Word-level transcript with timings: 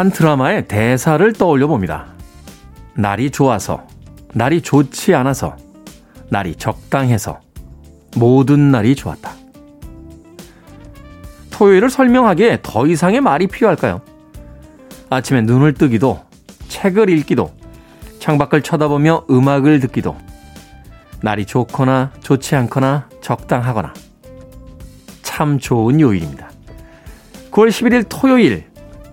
한 0.00 0.10
드라마의 0.10 0.66
대사를 0.66 1.30
떠올려 1.34 1.66
봅니다. 1.66 2.06
날이 2.94 3.30
좋아서, 3.30 3.86
날이 4.32 4.62
좋지 4.62 5.14
않아서, 5.14 5.58
날이 6.30 6.56
적당해서, 6.56 7.38
모든 8.16 8.70
날이 8.70 8.94
좋았다. 8.94 9.30
토요일을 11.50 11.90
설명하기에 11.90 12.60
더 12.62 12.86
이상의 12.86 13.20
말이 13.20 13.46
필요할까요? 13.46 14.00
아침에 15.10 15.42
눈을 15.42 15.74
뜨기도, 15.74 16.24
책을 16.68 17.10
읽기도, 17.10 17.52
창밖을 18.20 18.62
쳐다보며 18.62 19.26
음악을 19.28 19.80
듣기도, 19.80 20.16
날이 21.20 21.44
좋거나 21.44 22.12
좋지 22.20 22.56
않거나 22.56 23.10
적당하거나, 23.20 23.92
참 25.20 25.58
좋은 25.58 26.00
요일입니다. 26.00 26.48
9월 27.50 27.68
11일 27.68 28.06
토요일, 28.08 28.69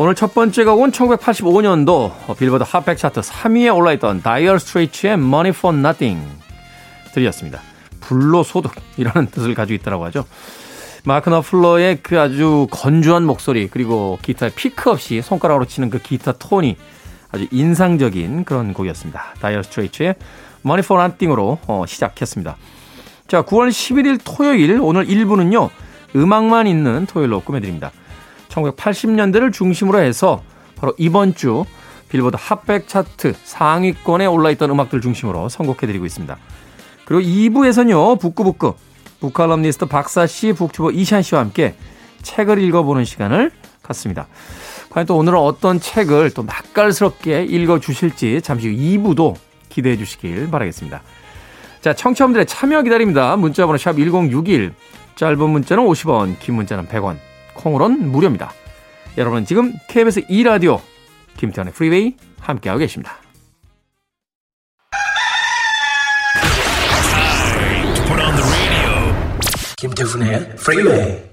오늘 0.00 0.14
첫 0.14 0.32
번째 0.32 0.62
곡은 0.62 0.92
1985년도 0.92 2.36
빌보드 2.36 2.62
핫백 2.64 2.98
차트 2.98 3.20
3위에 3.20 3.74
올라있던 3.74 4.22
다이어 4.22 4.60
스트레이츠의 4.60 5.14
Money 5.14 5.48
for 5.48 5.76
Nothing 5.76 6.24
들으셨습니다. 7.12 7.60
불로 7.98 8.44
소득이라는 8.44 9.26
뜻을 9.32 9.54
가지고 9.54 9.74
있다고 9.74 10.04
하죠. 10.04 10.24
마크 11.04 11.30
노플러의 11.30 11.98
그 12.04 12.20
아주 12.20 12.68
건조한 12.70 13.24
목소리 13.24 13.66
그리고 13.66 14.20
기타의 14.22 14.52
피크 14.54 14.88
없이 14.88 15.20
손가락으로 15.20 15.64
치는 15.64 15.90
그 15.90 15.98
기타 15.98 16.30
톤이 16.30 16.76
아주 17.32 17.48
인상적인 17.50 18.44
그런 18.44 18.74
곡이었습니다. 18.74 19.34
다이어 19.40 19.64
스트레이츠의 19.64 20.14
Money 20.64 20.84
for 20.84 21.02
Nothing으로 21.02 21.58
어, 21.66 21.84
시작했습니다. 21.88 22.56
자, 23.26 23.42
9월 23.42 23.70
11일 23.70 24.20
토요일 24.22 24.78
오늘 24.80 25.06
1부는요. 25.08 25.70
음악만 26.14 26.68
있는 26.68 27.04
토요일로 27.06 27.40
꾸며드립니다. 27.40 27.90
1980년대를 28.62 29.52
중심으로 29.52 30.00
해서 30.00 30.42
바로 30.76 30.94
이번 30.98 31.34
주 31.34 31.64
빌보드 32.08 32.36
핫백 32.38 32.88
차트 32.88 33.34
상위권에 33.44 34.26
올라있던 34.26 34.70
음악들 34.70 35.00
중심으로 35.00 35.48
선곡해드리고 35.48 36.06
있습니다. 36.06 36.36
그리고 37.04 37.22
2부에서는요, 37.22 38.18
북구북구, 38.20 38.74
북칼럼니스트 39.20 39.86
박사 39.86 40.26
씨, 40.26 40.52
북튜버 40.52 40.92
이샨 40.92 41.22
씨와 41.22 41.40
함께 41.40 41.74
책을 42.22 42.62
읽어보는 42.62 43.04
시간을 43.04 43.50
갖습니다. 43.82 44.26
과연 44.90 45.06
또 45.06 45.16
오늘은 45.16 45.38
어떤 45.38 45.80
책을 45.80 46.30
또 46.30 46.42
맛깔스럽게 46.42 47.44
읽어주실지 47.44 48.42
잠시 48.42 48.68
후 48.68 48.74
2부도 48.74 49.36
기대해 49.68 49.96
주시길 49.96 50.50
바라겠습니다. 50.50 51.02
자, 51.80 51.92
청취자분들의 51.94 52.46
참여 52.46 52.82
기다립니다. 52.82 53.36
문자번호 53.36 53.78
샵 53.78 53.96
1061, 53.96 54.74
짧은 55.16 55.50
문자는 55.50 55.84
50원, 55.84 56.38
긴 56.38 56.56
문자는 56.56 56.88
100원, 56.88 57.18
콩으로는 57.58 58.10
무료입니다. 58.10 58.52
여러분 59.18 59.44
지금 59.44 59.72
KBS 59.88 60.26
2라디오 60.28 60.80
김태훈의 61.36 61.72
프리웨이 61.72 62.16
함께하고 62.40 62.78
계십니다. 62.78 63.18
김태훈의 69.76 70.56
프리웨이 70.56 71.28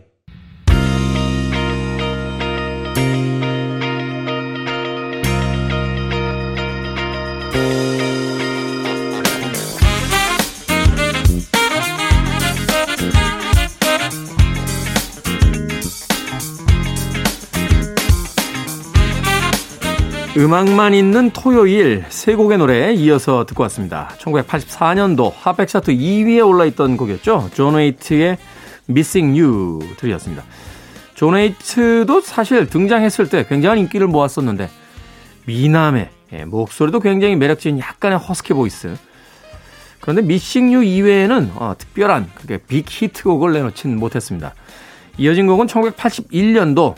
음악만 20.38 20.94
있는 20.94 21.29
토요일 21.29 22.03
세 22.09 22.35
곡의 22.35 22.57
노래 22.57 22.94
이어서 22.94 23.46
듣고 23.46 23.63
왔습니다. 23.63 24.09
1984년도 24.18 25.31
핫백 25.34 25.69
차트 25.69 25.94
2위에 25.94 26.46
올라있던 26.46 26.97
곡이었죠. 26.97 27.51
존 27.53 27.75
웨이트의 27.75 28.38
Missing 28.90 29.40
You 29.40 29.79
들으셨습니다. 29.95 30.43
존 31.13 31.35
웨이트도 31.35 32.19
사실 32.19 32.68
등장했을 32.68 33.29
때 33.29 33.46
굉장한 33.47 33.78
인기를 33.78 34.07
모았었는데 34.07 34.69
미남의 35.46 36.09
예, 36.34 36.44
목소리도 36.44 37.00
굉장히 37.00 37.38
매력적인 37.38 37.79
약간의 37.79 38.17
허스키 38.17 38.53
보이스. 38.53 38.94
그런데 40.02 40.22
Missing 40.22 40.75
You 40.75 40.85
이외에는 40.85 41.52
어, 41.56 41.75
특별한 41.78 42.31
그게 42.35 42.57
빅 42.57 42.88
히트곡을 42.90 43.53
내놓진 43.53 43.97
못했습니다. 43.97 44.53
이어진 45.17 45.47
곡은 45.47 45.67
1981년도 45.67 46.96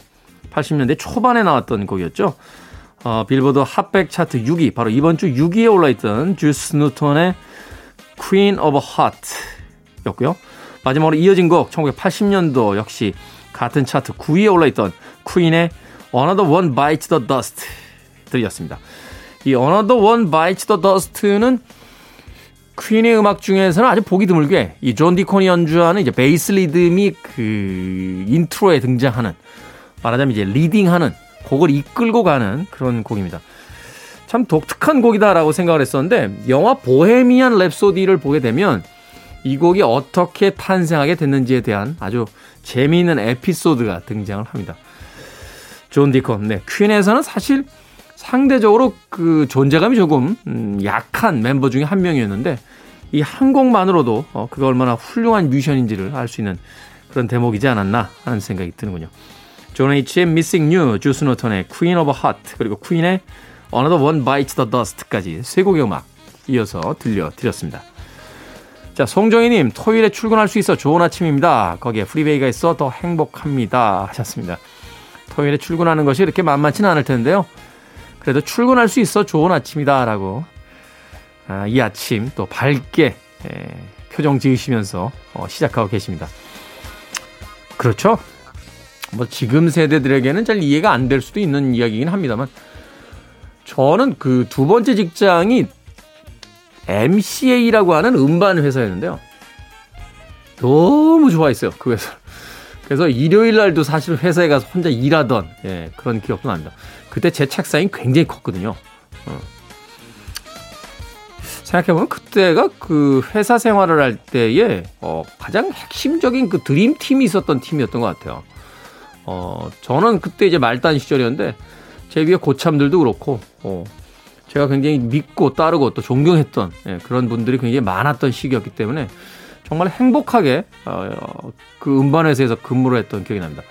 80년대 0.52 0.98
초반에 0.98 1.44
나왔던 1.44 1.86
곡이었죠. 1.86 2.34
어, 3.10 3.24
빌보드 3.26 3.60
핫백 3.66 4.10
차트 4.10 4.44
6위, 4.44 4.76
바로 4.76 4.90
이번 4.90 5.18
주 5.18 5.28
6위에 5.28 5.72
올라있던 5.72 6.36
주스 6.36 6.76
뉴튼의 6.76 7.36
Queen 8.20 8.60
of 8.60 8.78
Heart 8.78 9.30
였고요. 10.08 10.36
마지막으로 10.84 11.16
이어진 11.16 11.48
곡 11.48 11.72
1980년도 11.72 12.76
역시 12.76 13.14
같은 13.54 13.86
차트 13.86 14.12
9위에 14.12 14.52
올라있던 14.52 14.92
퀸의 15.26 15.70
Another 16.14 16.52
One 16.52 16.76
Bites 16.76 17.08
the 17.08 17.26
Dust 17.26 17.64
들으셨습니다. 18.26 18.78
이 19.46 19.52
Another 19.52 20.04
One 20.04 20.30
Bites 20.30 20.66
the 20.66 20.82
Dust는 20.82 21.60
퀸의 22.78 23.18
음악 23.18 23.42
중에서는 23.42 23.88
아주 23.88 24.02
보기 24.02 24.26
드물게 24.26 24.76
이 24.82 24.94
존 24.94 25.16
디콘이 25.16 25.48
연주하는 25.48 26.02
이제 26.02 26.12
베이스 26.12 26.52
리듬이 26.52 27.12
그 27.12 28.26
인트로에 28.28 28.82
등장하는 28.82 29.34
말하자면 30.04 30.34
이제 30.34 30.44
leading하는 30.44 31.14
곡을 31.48 31.70
이끌고 31.70 32.24
가는 32.24 32.66
그런 32.70 33.04
곡입니다. 33.04 33.40
참 34.28 34.46
독특한 34.46 35.02
곡이다라고 35.02 35.52
생각을 35.54 35.82
했었는데 35.82 36.44
영화 36.50 36.74
보헤미안 36.74 37.54
랩소디를 37.54 38.22
보게 38.22 38.40
되면 38.40 38.84
이 39.44 39.58
곡이 39.58 39.82
어떻게 39.82 40.50
탄생하게 40.50 41.16
됐는지에 41.16 41.62
대한 41.62 41.96
아주 42.00 42.26
재미있는 42.64 43.18
에피소드가 43.20 44.02
등장을 44.02 44.44
합니다. 44.44 44.76
존 45.90 46.12
디콘, 46.12 46.48
네. 46.48 46.62
퀸에서는 46.68 47.22
사실 47.22 47.64
상대적으로 48.16 48.94
그 49.10 49.46
존재감이 49.50 49.96
조금 49.96 50.36
음, 50.48 50.80
약한 50.84 51.42
멤버 51.42 51.70
중에 51.70 51.84
한 51.84 52.02
명이었는데 52.02 52.60
이 53.14 53.22
한 53.22 53.54
곡만으로도 53.54 54.26
어, 54.34 54.48
그가 54.52 54.68
얼마나 54.68 54.96
훌륭한 54.96 55.50
뮤지션인지를 55.50 56.14
알 56.14 56.28
수 56.28 56.42
있는 56.42 56.58
그런 57.10 57.28
대목이지 57.30 57.66
않았나 57.68 58.10
하는 58.26 58.42
생각이 58.42 58.74
드는군요. 58.76 59.08
존 59.78 59.92
웨이트의 59.92 60.24
Missing 60.24 60.76
You, 60.76 60.98
주스 60.98 61.24
뉴튼의 61.24 61.68
Queen 61.68 62.00
of 62.00 62.10
Heart, 62.10 62.56
그리고 62.58 62.80
퀸의 62.80 63.20
Another 63.72 64.04
One 64.04 64.26
Bites 64.26 64.56
the 64.56 64.68
Dust까지 64.72 65.44
세 65.44 65.62
곡의 65.62 65.84
음악 65.84 66.04
이어서 66.48 66.96
들려드렸습니다. 66.98 67.84
자, 68.96 69.06
송정희님, 69.06 69.74
토요일에 69.76 70.10
출근할 70.10 70.48
수 70.48 70.58
있어 70.58 70.76
좋은 70.76 71.00
아침입니다. 71.04 71.78
거기에 71.80 72.06
프리웨이가 72.06 72.48
있어 72.48 72.76
더 72.76 72.90
행복합니다. 72.90 74.06
하셨습니다. 74.10 74.58
토요일에 75.36 75.58
출근하는 75.58 76.06
것이 76.06 76.24
이렇게 76.24 76.42
만만치는 76.42 76.90
않을 76.90 77.04
텐데요. 77.04 77.46
그래도 78.18 78.42
출근할 78.42 78.88
수 78.88 79.00
있어 79.00 79.28
좋은 79.28 79.52
아침이다. 79.52 80.06
라고, 80.06 80.44
아, 81.48 81.68
이 81.68 81.80
아침 81.80 82.32
또 82.34 82.48
밝게 82.48 83.16
에, 83.46 83.78
표정 84.12 84.40
지으시면서 84.40 85.12
어, 85.36 85.48
시작하고 85.48 85.88
계십니다. 85.88 86.26
그렇죠? 87.78 88.18
뭐 89.14 89.28
지금 89.30 89.70
세대들에게는 89.70 90.46
잘 90.46 90.62
이해가 90.62 90.92
안 90.92 91.08
될 91.08 91.22
수도 91.22 91.40
있는 91.40 91.74
이야기이긴 91.76 92.10
합니다만 92.10 92.48
저는 93.66 94.16
그 94.18 94.46
두 94.50 94.66
번째 94.68 94.96
직장이 94.96 95.68
MCA라고 96.88 97.94
하는 97.96 98.16
음반 98.16 98.58
회사였는데요. 98.58 99.20
너무 100.58 101.30
좋아했어요. 101.32 101.72
그 101.78 101.92
회사. 101.92 102.12
그래서 102.86 103.10
일요일 103.10 103.58
날도 103.58 103.84
사실 103.84 104.16
회사에 104.16 104.48
가서 104.48 104.66
혼자 104.74 104.88
일하던 104.90 105.50
예, 105.66 105.92
그런 105.98 106.22
기억도 106.22 106.48
납니다. 106.50 106.72
그때 107.10 107.30
제 107.30 107.46
책상이 107.46 107.90
굉장히 107.94 108.26
컸거든요. 108.28 108.70
어. 109.26 109.40
생각해보면 111.64 112.08
그때가 112.08 112.70
그 112.80 113.22
회사 113.36 113.58
생활을 113.58 114.02
할 114.02 114.16
때에 114.16 114.84
어, 115.02 115.24
가장 115.38 115.70
핵심적인 115.74 116.48
그 116.48 116.62
드림팀이 116.64 117.26
있었던 117.26 117.60
팀이었던 117.60 118.00
것 118.00 118.18
같아요. 118.18 118.44
어, 119.28 119.70
저는 119.82 120.22
그때 120.22 120.48
이제 120.48 120.58
말단 120.58 120.98
시절이었는데 120.98 121.56
제 122.10 122.22
위에 122.22 122.38
고참들도 122.38 122.98
그렇고, 122.98 123.40
어, 123.62 123.84
제가 124.48 124.68
굉장히 124.68 124.98
믿고 124.98 125.54
따르고 125.54 125.94
또 125.94 126.02
존경했던 126.02 126.72
예, 126.88 126.98
그런 127.04 127.28
분들이 127.28 127.58
굉장히 127.58 127.82
많았던 127.82 128.32
시기였기 128.32 128.70
때문에 128.72 129.10
정말 129.68 129.90
행복하게 129.90 130.64
어, 130.86 131.52
그 131.80 132.00
음반 132.00 132.26
회사에서 132.26 132.56
근무를 132.56 132.98
했던 132.98 133.26
기억이 133.26 133.42
납니다. 133.42 133.64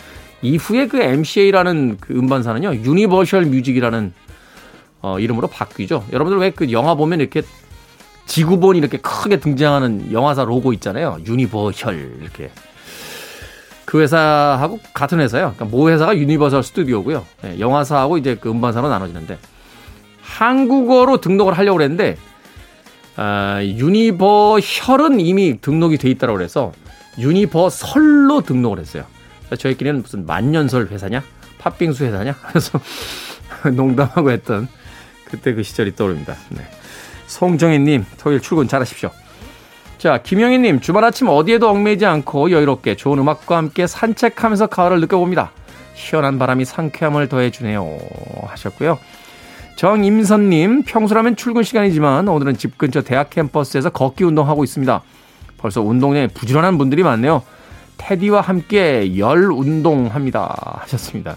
이후에 0.43 0.87
그 0.87 1.01
MCA라는 1.01 1.97
그 1.99 2.13
음반사는요, 2.13 2.75
유니버셜 2.75 3.47
뮤직이라는 3.47 4.13
어, 5.01 5.19
이름으로 5.19 5.49
바뀌죠. 5.49 6.05
여러분들 6.13 6.39
왜 6.39 6.51
그 6.51 6.71
영화 6.71 6.95
보면 6.95 7.21
이렇게 7.21 7.43
지구본이 8.27 8.79
이렇게 8.79 8.99
크게 8.99 9.41
등장하는 9.41 10.13
영화사 10.13 10.45
로고 10.45 10.75
있잖아요. 10.75 11.19
유니버셜 11.27 12.19
이렇게. 12.21 12.51
그 13.87 14.01
회사하고 14.01 14.81
같은 14.93 15.21
회사예요. 15.21 15.55
그러니까 15.57 15.77
모 15.77 15.89
회사가 15.89 16.17
유니버설 16.17 16.63
스튜디오고요. 16.63 17.25
네, 17.43 17.59
영화사하고 17.59 18.19
이제 18.19 18.37
그 18.39 18.51
음반사로 18.51 18.89
나눠지는데 18.89 19.39
한국어로 20.21 21.21
등록을 21.21 21.57
하려고 21.57 21.79
그랬는데 21.79 22.19
아, 23.17 23.61
유니버셜은 23.63 25.21
이미 25.21 25.59
등록이 25.61 25.97
돼 25.97 26.11
있다고 26.11 26.35
그래서 26.35 26.73
유니버설로 27.19 28.43
등록을 28.43 28.81
했어요. 28.81 29.05
저희끼리는 29.57 30.03
무슨 30.03 30.27
만년설 30.27 30.89
회사냐? 30.89 31.23
팥빙수 31.59 32.05
회사냐? 32.05 32.35
그래서 32.49 32.81
농담하고 33.73 34.31
했던 34.33 34.69
그때 35.25 35.55
그 35.55 35.63
시절이 35.63 35.95
떠오릅니다. 35.95 36.35
네. 36.51 36.63
송정희님, 37.27 38.05
토요일 38.19 38.41
출근 38.41 38.69
잘하십시오. 38.69 39.11
자, 39.99 40.19
김영희님, 40.23 40.81
주말 40.81 41.05
아침 41.05 41.29
어디에도 41.29 41.71
얽매이지 41.71 42.05
않고 42.05 42.51
여유롭게 42.51 42.97
좋은 42.97 43.19
음악과 43.19 43.57
함께 43.57 43.87
산책하면서 43.87 44.67
가을을 44.67 45.01
느껴봅니다. 45.01 45.53
시원한 45.95 46.39
바람이 46.39 46.67
상쾌함을 46.67 47.29
더해주네요. 47.29 47.99
하셨고요. 48.47 48.99
정임선님, 49.77 50.85
평소라면 50.85 51.37
출근 51.37 51.63
시간이지만 51.63 52.29
오늘은 52.29 52.59
집 52.59 52.77
근처 52.77 53.03
대학 53.03 53.31
캠퍼스에서 53.31 53.91
걷기 53.91 54.25
운동하고 54.25 54.65
있습니다. 54.65 55.03
벌써 55.59 55.81
운동량에 55.81 56.29
부지런한 56.29 56.77
분들이 56.77 57.03
많네요. 57.03 57.43
테디와 57.97 58.43
함께 58.43 59.17
열 59.19 59.51
운동합니다. 59.51 60.81
하셨습니다. 60.83 61.37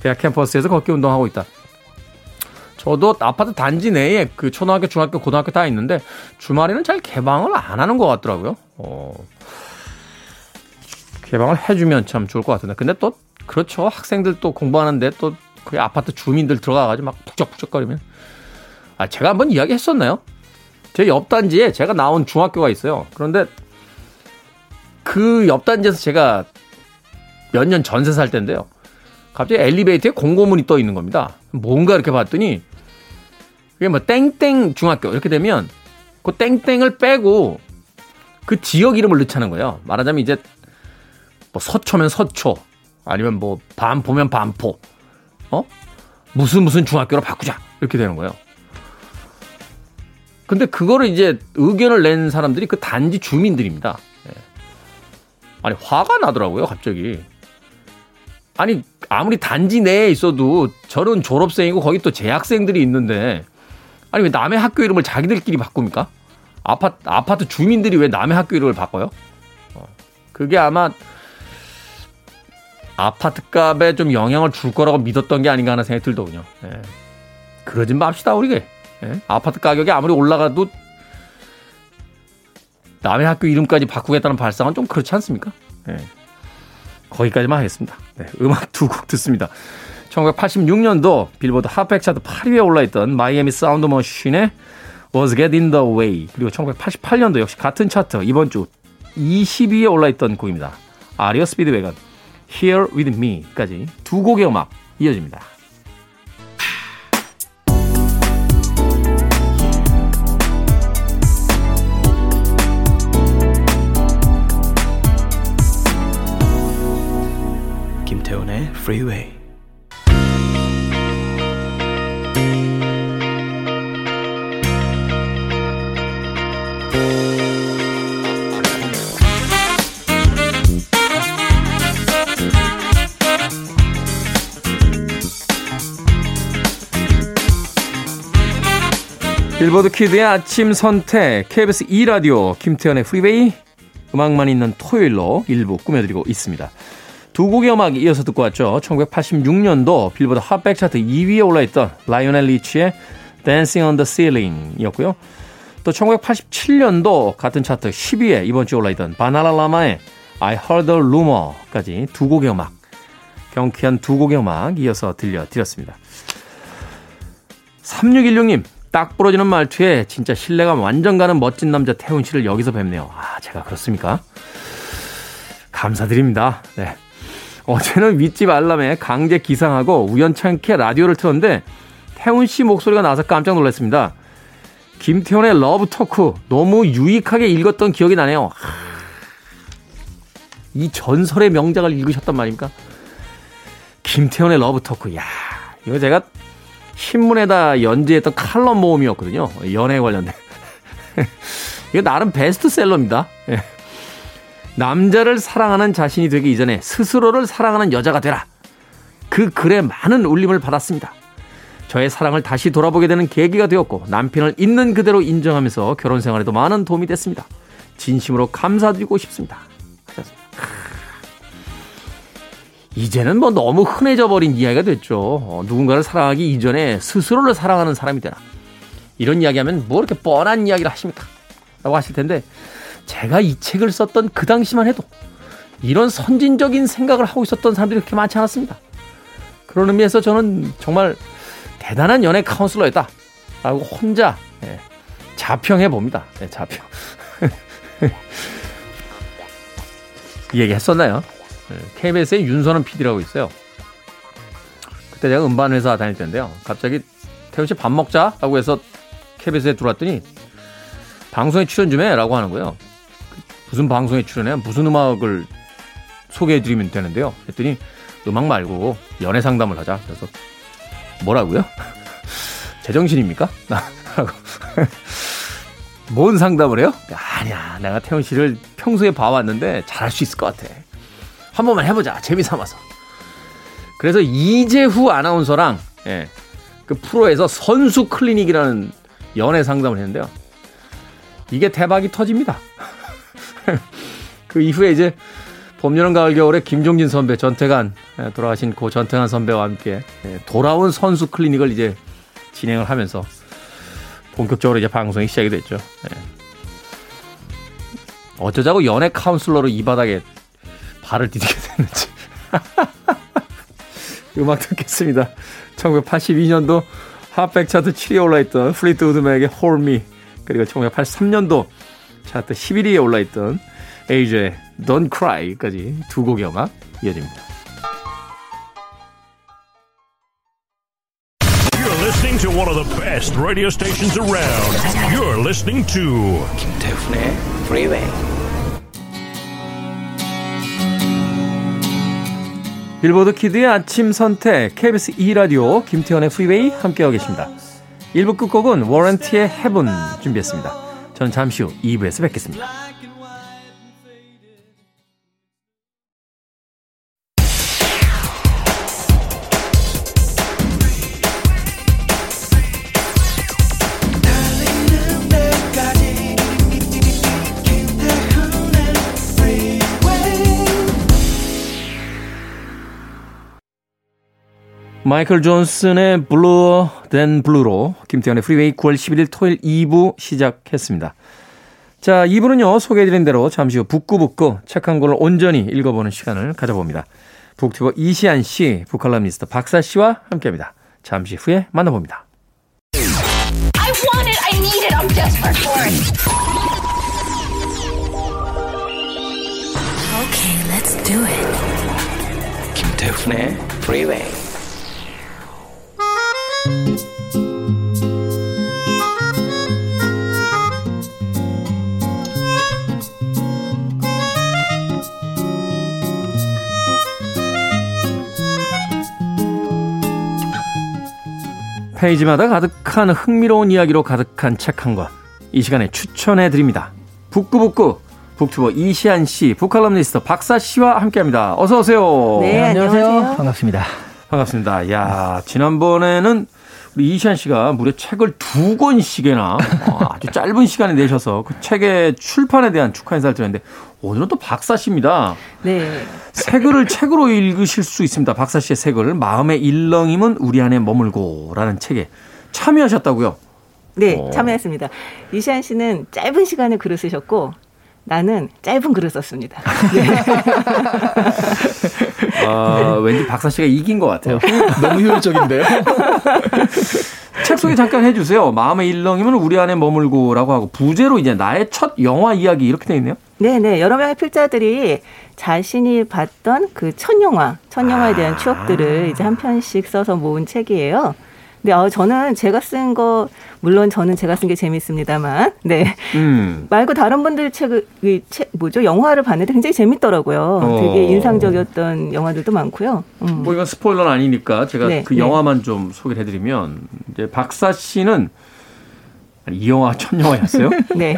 대학 0.00 0.18
캠퍼스에서 0.18 0.68
걷기 0.68 0.90
운동하고 0.90 1.26
있다. 1.28 1.44
저도 2.88 3.14
아파트 3.20 3.52
단지 3.52 3.90
내에 3.90 4.30
그 4.34 4.50
초등학교, 4.50 4.86
중학교, 4.86 5.18
고등학교 5.20 5.50
다 5.52 5.66
있는데 5.66 6.00
주말에는 6.38 6.84
잘 6.84 7.00
개방을 7.00 7.54
안 7.54 7.80
하는 7.80 7.98
것 7.98 8.06
같더라고요. 8.06 8.56
어, 8.78 9.12
개방을 11.26 11.68
해주면 11.68 12.06
참 12.06 12.26
좋을 12.26 12.42
것 12.42 12.52
같은데. 12.52 12.74
근데 12.74 12.94
또 12.94 13.12
그렇죠. 13.46 13.88
학생들 13.88 14.40
또 14.40 14.52
공부하는데 14.52 15.10
또 15.18 15.34
그 15.64 15.78
아파트 15.78 16.14
주민들 16.14 16.62
들어가가지고 16.62 17.04
막 17.04 17.24
북적북적거리면. 17.26 18.00
아, 18.96 19.06
제가 19.06 19.28
한번 19.28 19.50
이야기 19.50 19.74
했었나요? 19.74 20.20
제 20.94 21.06
옆 21.06 21.28
단지에 21.28 21.72
제가 21.72 21.92
나온 21.92 22.24
중학교가 22.24 22.70
있어요. 22.70 23.06
그런데 23.12 23.44
그 25.04 25.46
옆 25.46 25.66
단지에서 25.66 25.98
제가 25.98 26.46
몇 27.52 27.64
년 27.68 27.82
전세 27.82 28.12
살 28.12 28.30
때인데요. 28.30 28.66
갑자기 29.34 29.60
엘리베이터에 29.60 30.12
공고문이 30.12 30.66
떠 30.66 30.78
있는 30.78 30.94
겁니다. 30.94 31.34
뭔가 31.50 31.94
이렇게 31.94 32.10
봤더니 32.10 32.62
그게 33.78 33.88
뭐 33.88 34.00
땡땡 34.00 34.74
중학교 34.74 35.10
이렇게 35.10 35.28
되면 35.28 35.68
그 36.22 36.32
땡땡을 36.32 36.98
빼고 36.98 37.60
그 38.44 38.60
지역 38.60 38.98
이름을 38.98 39.18
넣자는 39.20 39.50
거예요. 39.50 39.80
말하자면 39.84 40.20
이제 40.20 40.36
뭐 41.52 41.60
서초면 41.60 42.08
서초 42.08 42.56
아니면 43.04 43.34
뭐 43.34 43.58
반포면 43.76 44.30
반포 44.30 44.80
어 45.50 45.64
무슨 46.32 46.64
무슨 46.64 46.84
중학교로 46.84 47.22
바꾸자 47.22 47.58
이렇게 47.80 47.96
되는 47.96 48.16
거예요. 48.16 48.34
근데 50.46 50.66
그거를 50.66 51.06
이제 51.06 51.38
의견을 51.54 52.02
낸 52.02 52.30
사람들이 52.30 52.66
그 52.66 52.80
단지 52.80 53.18
주민들입니다. 53.18 53.96
예. 54.28 54.32
아니 55.62 55.76
화가 55.80 56.18
나더라고요 56.18 56.66
갑자기. 56.66 57.20
아니 58.56 58.82
아무리 59.08 59.36
단지 59.36 59.80
내에 59.80 60.10
있어도 60.10 60.68
저런 60.88 61.22
졸업생이고 61.22 61.80
거기 61.80 61.98
또 61.98 62.10
재학생들이 62.10 62.82
있는데 62.82 63.44
아니 64.10 64.24
왜 64.24 64.30
남의 64.30 64.58
학교 64.58 64.82
이름을 64.82 65.02
자기들끼리 65.02 65.56
바꿉니까? 65.56 66.08
아파트 66.64 66.96
아파트 67.04 67.48
주민들이 67.48 67.96
왜 67.96 68.08
남의 68.08 68.36
학교 68.36 68.56
이름을 68.56 68.72
바꿔요? 68.74 69.10
어, 69.74 69.86
그게 70.32 70.58
아마 70.58 70.90
아파트 72.96 73.42
값에 73.50 73.94
좀 73.94 74.12
영향을 74.12 74.50
줄 74.52 74.72
거라고 74.72 74.98
믿었던 74.98 75.42
게 75.42 75.48
아닌가 75.48 75.72
하는 75.72 75.84
생각이 75.84 76.04
들더군요. 76.04 76.44
예. 76.64 76.82
그러진 77.64 77.98
맙시다 77.98 78.34
우리가. 78.34 78.56
예? 78.56 79.20
아파트 79.28 79.60
가격이 79.60 79.90
아무리 79.92 80.12
올라가도 80.12 80.68
남의 83.00 83.26
학교 83.26 83.46
이름까지 83.46 83.86
바꾸겠다는 83.86 84.36
발상은 84.36 84.74
좀 84.74 84.86
그렇지 84.86 85.14
않습니까? 85.14 85.52
예. 85.88 85.96
거기까지만 87.10 87.58
하겠습니다. 87.58 87.96
네, 88.16 88.26
음악 88.40 88.72
두 88.72 88.88
곡 88.88 89.06
듣습니다. 89.06 89.48
1986년도 90.18 91.28
빌보드 91.38 91.68
핫백 91.70 92.02
차트 92.02 92.20
8위에 92.20 92.64
올라있던 92.64 93.16
마이애미 93.16 93.50
사운드 93.50 93.86
머신의 93.86 94.50
Words 95.14 95.34
Get 95.34 95.56
In 95.56 95.70
The 95.70 95.84
Way 95.84 96.28
그리고 96.32 96.50
1988년도 96.50 97.40
역시 97.40 97.56
같은 97.56 97.88
차트 97.88 98.22
이번 98.24 98.50
주 98.50 98.66
20위에 99.16 99.90
올라있던 99.90 100.36
곡입니다. 100.36 100.72
아리어 101.16 101.44
스피드웨건 101.44 101.94
Here 102.50 102.86
With 102.94 103.16
Me까지 103.16 103.86
두 104.04 104.22
곡의 104.22 104.46
음악 104.46 104.70
이어집니다. 104.98 105.40
김태훈의 118.04 118.70
Freeway. 118.74 119.47
빌보드 139.68 139.90
키드의 139.90 140.24
아침 140.24 140.72
선택 140.72 141.46
KBS 141.50 141.88
2라디오 141.88 142.58
김태훈의 142.58 143.04
프리웨이 143.04 143.52
음악만 144.14 144.48
있는 144.48 144.72
토요일로 144.78 145.44
일부 145.46 145.76
꾸며드리고 145.76 146.24
있습니다. 146.26 146.70
두 147.34 147.48
곡의 147.48 147.72
음악 147.72 147.94
이어서 147.98 148.24
듣고 148.24 148.40
왔죠. 148.40 148.80
1986년도 148.82 150.14
빌보드 150.14 150.40
핫백 150.42 150.74
차트 150.74 150.98
2위에 150.98 151.46
올라있던 151.46 151.90
라이오넬 152.06 152.46
리치의 152.46 152.94
Dancing 153.44 153.86
on 153.86 153.96
the 153.98 154.06
Ceiling 154.06 154.80
이었고요. 154.80 155.14
또 155.84 155.90
1987년도 155.90 157.36
같은 157.36 157.62
차트 157.62 157.90
10위에 157.90 158.46
이번 158.46 158.66
주에 158.66 158.78
올라있던 158.78 159.16
바나나라마의 159.18 159.98
I 160.40 160.54
Heard 160.54 160.90
a 160.90 160.96
Rumor까지 160.96 162.06
두 162.14 162.30
곡의 162.30 162.50
음악 162.50 162.72
경쾌한 163.52 163.98
두 163.98 164.16
곡의 164.16 164.38
음악 164.38 164.78
이어서 164.78 165.14
들려드렸습니다. 165.14 165.94
3616님 167.82 168.62
딱 168.90 169.16
부러지는 169.16 169.46
말투에 169.46 170.06
진짜 170.08 170.34
신뢰감 170.34 170.80
완전 170.80 171.18
가는 171.18 171.38
멋진 171.38 171.70
남자 171.70 171.92
태훈 171.92 172.24
씨를 172.24 172.44
여기서 172.44 172.72
뵙네요. 172.72 173.10
아, 173.14 173.38
제가 173.40 173.62
그렇습니까? 173.62 174.20
감사드립니다. 175.70 176.62
네. 176.76 176.96
어제는 177.66 178.18
윗집 178.18 178.48
알람에 178.48 178.96
강제 178.96 179.38
기상하고 179.38 180.06
우연찮게 180.06 180.76
라디오를 180.76 181.16
틀었는데 181.16 181.62
태훈 182.14 182.46
씨 182.46 182.64
목소리가 182.64 183.02
나서 183.02 183.22
깜짝 183.22 183.54
놀랐습니다. 183.54 184.14
김태훈의 184.98 185.60
러브 185.60 185.86
토크 185.90 186.32
너무 186.48 186.86
유익하게 186.86 187.46
읽었던 187.48 187.92
기억이 187.92 188.16
나네요. 188.16 188.50
이 190.74 190.90
전설의 190.90 191.50
명작을 191.50 191.92
읽으셨단 191.92 192.34
말입니까? 192.34 192.70
김태훈의 194.02 194.58
러브 194.58 194.80
토크. 194.82 195.14
야, 195.14 195.22
이거 195.86 195.98
제가 195.98 196.22
신문에다 196.98 197.82
연재했던 197.82 198.34
칼럼 198.34 198.80
모음이었거든요. 198.80 199.48
연애 199.72 200.00
관련된. 200.00 200.34
이거 201.94 202.02
나름 202.02 202.32
베스트셀러입니다. 202.32 203.28
예. 203.50 203.62
남자를 204.74 205.38
사랑하는 205.38 205.92
자신이 205.92 206.28
되기 206.28 206.52
이전에 206.52 206.80
스스로를 206.82 207.46
사랑하는 207.46 207.92
여자가 207.92 208.20
되라. 208.20 208.44
그 209.28 209.50
글에 209.50 209.80
많은 209.80 210.24
울림을 210.24 210.58
받았습니다. 210.58 211.12
저의 211.86 212.10
사랑을 212.10 212.42
다시 212.42 212.70
돌아보게 212.70 213.06
되는 213.06 213.28
계기가 213.28 213.68
되었고 213.68 214.04
남편을 214.08 214.54
있는 214.58 214.92
그대로 214.92 215.22
인정하면서 215.22 215.96
결혼 215.98 216.20
생활에도 216.20 216.52
많은 216.52 216.84
도움이 216.84 217.06
됐습니다. 217.06 217.46
진심으로 217.96 218.48
감사드리고 218.48 219.18
싶습니다. 219.18 219.58
하셨습니다. 220.06 220.47
이제는 222.96 223.38
뭐 223.38 223.50
너무 223.50 223.82
흔해져 223.82 224.28
버린 224.28 224.56
이야기가 224.56 224.82
됐죠. 224.82 225.18
어, 225.18 225.62
누군가를 225.66 226.02
사랑하기 226.02 226.52
이전에 226.52 226.98
스스로를 227.00 227.54
사랑하는 227.54 227.94
사람이 227.94 228.20
되라. 228.20 228.36
이런 229.18 229.42
이야기하면 229.42 229.86
뭐 229.88 229.98
이렇게 229.98 230.14
뻔한 230.14 230.66
이야기를 230.66 230.90
하십니까? 230.90 231.26
라고 231.82 231.96
하실 231.96 232.14
텐데 232.14 232.42
제가 233.06 233.40
이 233.40 233.58
책을 233.58 233.90
썼던 233.92 234.30
그 234.32 234.46
당시만 234.46 234.86
해도 234.86 235.02
이런 235.82 236.10
선진적인 236.10 236.86
생각을 236.86 237.24
하고 237.24 237.42
있었던 237.42 237.74
사람들이 237.74 238.00
그렇게 238.00 238.16
많지 238.16 238.38
않았습니다. 238.38 238.76
그런 239.66 239.88
의미에서 239.90 240.20
저는 240.20 240.72
정말 240.80 241.14
대단한 241.78 242.24
연애 242.24 242.42
카운슬러였다. 242.42 243.08
라고 243.62 243.80
혼자 243.80 244.36
예, 244.64 244.80
자평해 245.36 245.88
봅니다. 245.88 246.24
네, 246.38 246.48
자평. 246.48 246.84
이 250.54 250.60
얘기 250.60 250.72
했었나요? 250.72 251.22
KBS의 251.98 252.44
윤선은 252.46 252.84
PD라고 252.84 253.20
있어요. 253.20 253.50
그때 255.10 255.28
제가 255.28 255.44
음반회사 255.46 255.96
다닐 255.96 256.14
때인데요. 256.14 256.50
갑자기 256.64 257.00
태훈 257.50 257.66
씨 257.66 257.74
밥 257.74 257.90
먹자 257.92 258.34
라고 258.40 258.56
해서 258.58 258.78
KBS에 259.38 259.74
들어왔더니 259.74 260.22
방송에 261.30 261.64
출연 261.66 261.90
좀 261.90 262.00
해 262.00 262.14
라고 262.14 262.36
하는 262.36 262.50
거예요. 262.50 262.76
무슨 263.70 263.88
방송에 263.88 264.22
출연해? 264.24 264.56
무슨 264.56 264.86
음악을 264.86 265.44
소개해드리면 266.30 266.90
되는데요. 266.90 267.34
했더니 267.48 267.76
음악 268.26 268.46
말고 268.46 268.96
연애 269.22 269.40
상담을 269.40 269.78
하자. 269.78 270.00
그래서 270.06 270.26
뭐라고요? 271.24 271.64
제정신입니까? 272.84 273.48
라고. 274.16 274.30
뭔 276.10 276.38
상담을 276.38 276.78
해요? 276.78 276.92
아니야. 277.10 277.78
내가 277.82 277.98
태훈 277.98 278.22
씨를 278.22 278.56
평소에 278.76 279.10
봐왔는데 279.10 279.82
잘할 279.86 280.10
수 280.10 280.24
있을 280.24 280.38
것 280.38 280.56
같아. 280.56 280.72
한 281.58 281.66
번만 281.66 281.84
해보자. 281.86 282.20
재미삼아서. 282.20 282.76
그래서 283.98 284.20
이재후 284.20 285.10
아나운서랑, 285.10 285.80
예, 286.06 286.28
그 286.86 286.94
프로에서 286.94 287.48
선수 287.48 288.08
클리닉이라는 288.08 288.92
연애 289.36 289.64
상담을 289.64 289.98
했는데요. 289.98 290.30
이게 291.50 291.68
대박이 291.68 292.12
터집니다. 292.12 292.58
그 294.46 294.62
이후에 294.62 294.92
이제 294.92 295.16
봄, 295.80 295.98
여름, 295.98 296.12
가을, 296.12 296.36
겨울에 296.36 296.60
김종진 296.60 297.08
선배, 297.08 297.36
전태관, 297.36 297.92
예, 298.20 298.30
돌아가신 298.34 298.72
고 298.72 298.88
전태관 298.88 299.26
선배와 299.26 299.64
함께 299.64 300.04
예, 300.26 300.38
돌아온 300.46 300.92
선수 300.92 301.26
클리닉을 301.26 301.72
이제 301.72 301.96
진행을 302.52 302.84
하면서 302.84 303.24
본격적으로 304.36 304.78
이제 304.78 304.86
방송이 304.86 305.26
시작이 305.26 305.50
됐죠. 305.50 305.74
예. 305.74 306.16
어쩌자고 308.38 308.84
연애 308.84 309.08
카운슬러로 309.08 309.66
이 309.66 309.82
바닥에 309.82 310.22
발을 311.08 311.30
디디게 311.30 311.54
됐는지. 311.54 312.08
음악 314.38 314.60
듣겠습니다. 314.60 315.30
1982년도 315.76 316.82
핫백 317.32 317.68
차트 317.68 317.92
7위에 317.92 318.22
올라있던 318.22 318.72
플리트우드 318.72 319.04
맥의 319.04 319.48
Hold 319.60 319.82
Me 319.88 320.02
그리고 320.44 320.64
1983년도 320.64 321.66
차트 322.26 322.54
11위에 322.54 323.02
올라있던 323.02 323.58
에이시아의 324.10 324.54
Don't 324.82 325.10
Cry까지 325.16 326.00
두 326.10 326.24
곡의 326.24 326.46
음악 326.46 326.70
이어집니다. 327.02 327.48
You're 331.72 332.02
listening 332.02 332.38
to 332.40 332.50
one 332.50 332.68
of 332.68 332.76
the 332.76 333.00
best 333.00 333.36
radio 333.36 333.68
stations 333.68 334.18
around. 334.18 334.76
You're 335.12 335.38
listening 335.40 335.86
to 335.92 336.46
김태훈의 336.56 337.36
Freeway. 337.66 338.37
빌보드 343.00 343.32
키드의 343.32 343.64
아침 343.64 344.10
선택 344.10 344.74
KBS 344.74 345.12
2라디오 345.12 345.84
김태훈의 345.84 346.30
프리웨이 346.30 346.70
함께하고 346.70 347.12
계십니다. 347.12 347.48
1부 348.12 348.36
끝곡은 348.36 348.82
워런트의 348.82 349.48
Heaven 349.48 349.86
준비했습니다. 350.20 350.74
저는 351.14 351.30
잠시 351.30 351.62
후 351.62 351.72
2부에서 351.84 352.22
뵙겠습니다. 352.22 352.87
마이클 375.08 375.40
존슨의 375.40 376.26
Bluer 376.26 376.86
Than 377.08 377.42
Blue로 377.42 377.94
김태현의 378.08 378.42
프리웨이 378.42 378.72
9월 378.72 378.94
11일 378.94 379.28
토요일 379.30 379.56
2부 379.56 380.20
시작했습니다. 380.20 381.14
자, 382.02 382.26
2부는요, 382.26 382.78
소개해드린 382.78 383.24
대로 383.24 383.48
잠시 383.48 383.78
후 383.78 383.84
북구북구 383.84 384.58
책 384.66 384.86
한 384.86 385.00
권을 385.00 385.16
온전히 385.18 385.60
읽어보는 385.60 386.10
시간을 386.10 386.52
가져봅니다. 386.52 387.06
북튜버 387.56 387.92
이시안 387.96 388.42
씨, 388.42 388.84
북칼럼니스트 388.88 389.46
박사 389.46 389.80
씨와 389.80 390.20
함께 390.30 390.50
합니다. 390.50 390.74
잠시 391.02 391.36
후에 391.36 391.68
만나봅니다. 391.70 392.26
I 392.94 393.00
want 394.12 394.28
it. 394.28 394.38
I 394.44 394.58
need 394.58 394.84
it. 394.84 394.94
I'm 394.94 395.08
desperate 395.08 395.56
for 395.56 395.84
it. 395.86 395.94
Okay, 400.20 400.54
let's 400.68 401.02
do 401.02 401.24
it. 401.24 401.46
김태훈의 402.74 403.56
Freeway. 403.80 404.47
페이지마다 421.98 422.48
가득한 422.48 423.10
흥미로운 423.10 423.70
이야기로 423.70 424.02
가득한 424.04 424.56
책 424.56 424.86
한 424.86 424.94
권. 424.94 425.08
이 425.52 425.62
시간에 425.62 425.88
추천해 425.90 426.48
드립니다. 426.48 426.92
북구북구 427.30 427.98
북튜버 428.36 428.70
이시안 428.70 429.24
씨, 429.24 429.54
북칼럼니스트 429.54 430.20
박사 430.20 430.60
씨와 430.60 431.00
함께합니다. 431.00 431.54
어서 431.58 431.80
오세요. 431.80 432.38
네, 432.40 432.62
안녕하세요. 432.62 433.34
반갑습니다. 433.36 433.82
반갑습니다. 434.30 434.90
야, 434.92 435.42
지난번에는 435.44 436.46
우리 436.98 437.14
이시안 437.14 437.36
씨가 437.36 437.74
무려 437.74 437.92
책을 437.92 438.34
두 438.40 438.76
권씩이나 438.76 439.54
어, 439.54 439.98
아주 440.10 440.32
짧은 440.32 440.66
시간에 440.66 440.94
내셔서 440.94 441.44
그 441.46 441.54
책의 441.60 442.16
출판에 442.16 442.72
대한 442.72 442.92
축하 442.92 443.14
인사를 443.14 443.34
드렸는데 443.34 443.64
오늘은 444.02 444.26
또 444.26 444.34
박사 444.34 444.76
씨입니다. 444.76 445.36
네. 445.62 446.02
새 446.32 446.58
글을 446.58 446.88
책으로 446.88 447.28
읽으실 447.28 447.84
수 447.84 448.02
있습니다. 448.02 448.34
박사 448.34 448.58
씨의 448.58 448.74
새 448.74 448.90
글을 448.90 449.14
마음의 449.14 449.62
일렁임은 449.62 450.38
우리 450.40 450.60
안에 450.60 450.80
머물고라는 450.80 451.78
책에 451.78 452.08
참여하셨다고요. 452.50 453.36
네, 453.94 454.16
어. 454.18 454.30
참여했습니다. 454.30 454.88
이시안 455.32 455.62
씨는 455.62 456.06
짧은 456.10 456.44
시간에 456.46 456.78
글을 456.78 456.96
쓰셨고 456.96 457.52
나는 458.08 458.48
짧은 458.62 458.92
글을 458.94 459.10
썼습니다. 459.10 459.60
아, 462.46 462.98
왠지 463.02 463.26
박사 463.26 463.50
씨가 463.50 463.66
이긴 463.66 463.98
것 463.98 464.06
같아요. 464.06 464.38
너무 464.80 465.00
효율적인데요? 465.00 465.64
책 467.44 467.58
소개 467.58 467.74
잠깐 467.74 468.04
해주세요. 468.04 468.50
마음의 468.52 468.88
일렁임은 468.88 469.34
우리 469.34 469.58
안에 469.58 469.74
머물고라고 469.74 470.52
하고 470.52 470.70
부제로 470.72 471.18
이제 471.18 471.34
나의 471.34 471.68
첫 471.70 471.94
영화 472.02 472.32
이야기 472.34 472.66
이렇게 472.66 472.86
돼 472.86 472.96
있네요. 472.96 473.14
네, 473.38 473.58
네. 473.58 473.80
여러 473.80 473.96
명의 473.96 474.14
필자들이 474.16 475.00
자신이 475.36 476.04
봤던 476.04 476.68
그 476.74 476.92
첫 476.96 477.20
영화, 477.22 477.56
첫 477.70 477.88
영화에 477.88 478.14
대한 478.14 478.34
아. 478.34 478.36
추억들을 478.36 479.10
이제 479.12 479.22
한 479.22 479.36
편씩 479.36 479.86
써서 479.86 480.16
모은 480.16 480.46
책이에요. 480.46 481.14
근데 481.62 481.72
어, 481.72 481.88
저는 481.88 482.34
제가 482.34 482.60
쓴 482.60 482.94
거 482.94 483.28
물론 483.60 483.90
저는 483.90 484.16
제가 484.16 484.36
쓴 484.36 484.48
게 484.48 484.54
재밌습니다만, 484.54 485.52
네 485.64 485.94
음. 486.14 486.66
말고 486.70 486.94
다른 486.94 487.22
분들 487.22 487.50
책을 487.50 487.86
이책 488.02 488.50
뭐죠 488.52 488.84
영화를 488.84 489.22
봤는데 489.22 489.52
굉장히 489.52 489.74
재밌더라고요. 489.74 490.60
어. 490.62 490.80
되게 490.80 491.04
인상적이었던 491.06 492.14
영화들도 492.14 492.52
많고요. 492.52 493.04
음. 493.22 493.42
뭐 493.42 493.52
이건 493.52 493.66
스포일러는 493.66 494.10
아니니까 494.10 494.66
제가 494.66 494.86
네, 494.86 495.02
그 495.02 495.14
네. 495.14 495.20
영화만 495.20 495.62
좀 495.62 495.90
소개를 495.92 496.20
해드리면 496.22 496.80
이제 497.12 497.30
박사 497.30 497.72
씨는 497.72 498.28
이 499.50 499.70
영화 499.70 499.94
첫 499.94 500.18
영화였어요. 500.18 500.70
네, 500.94 501.16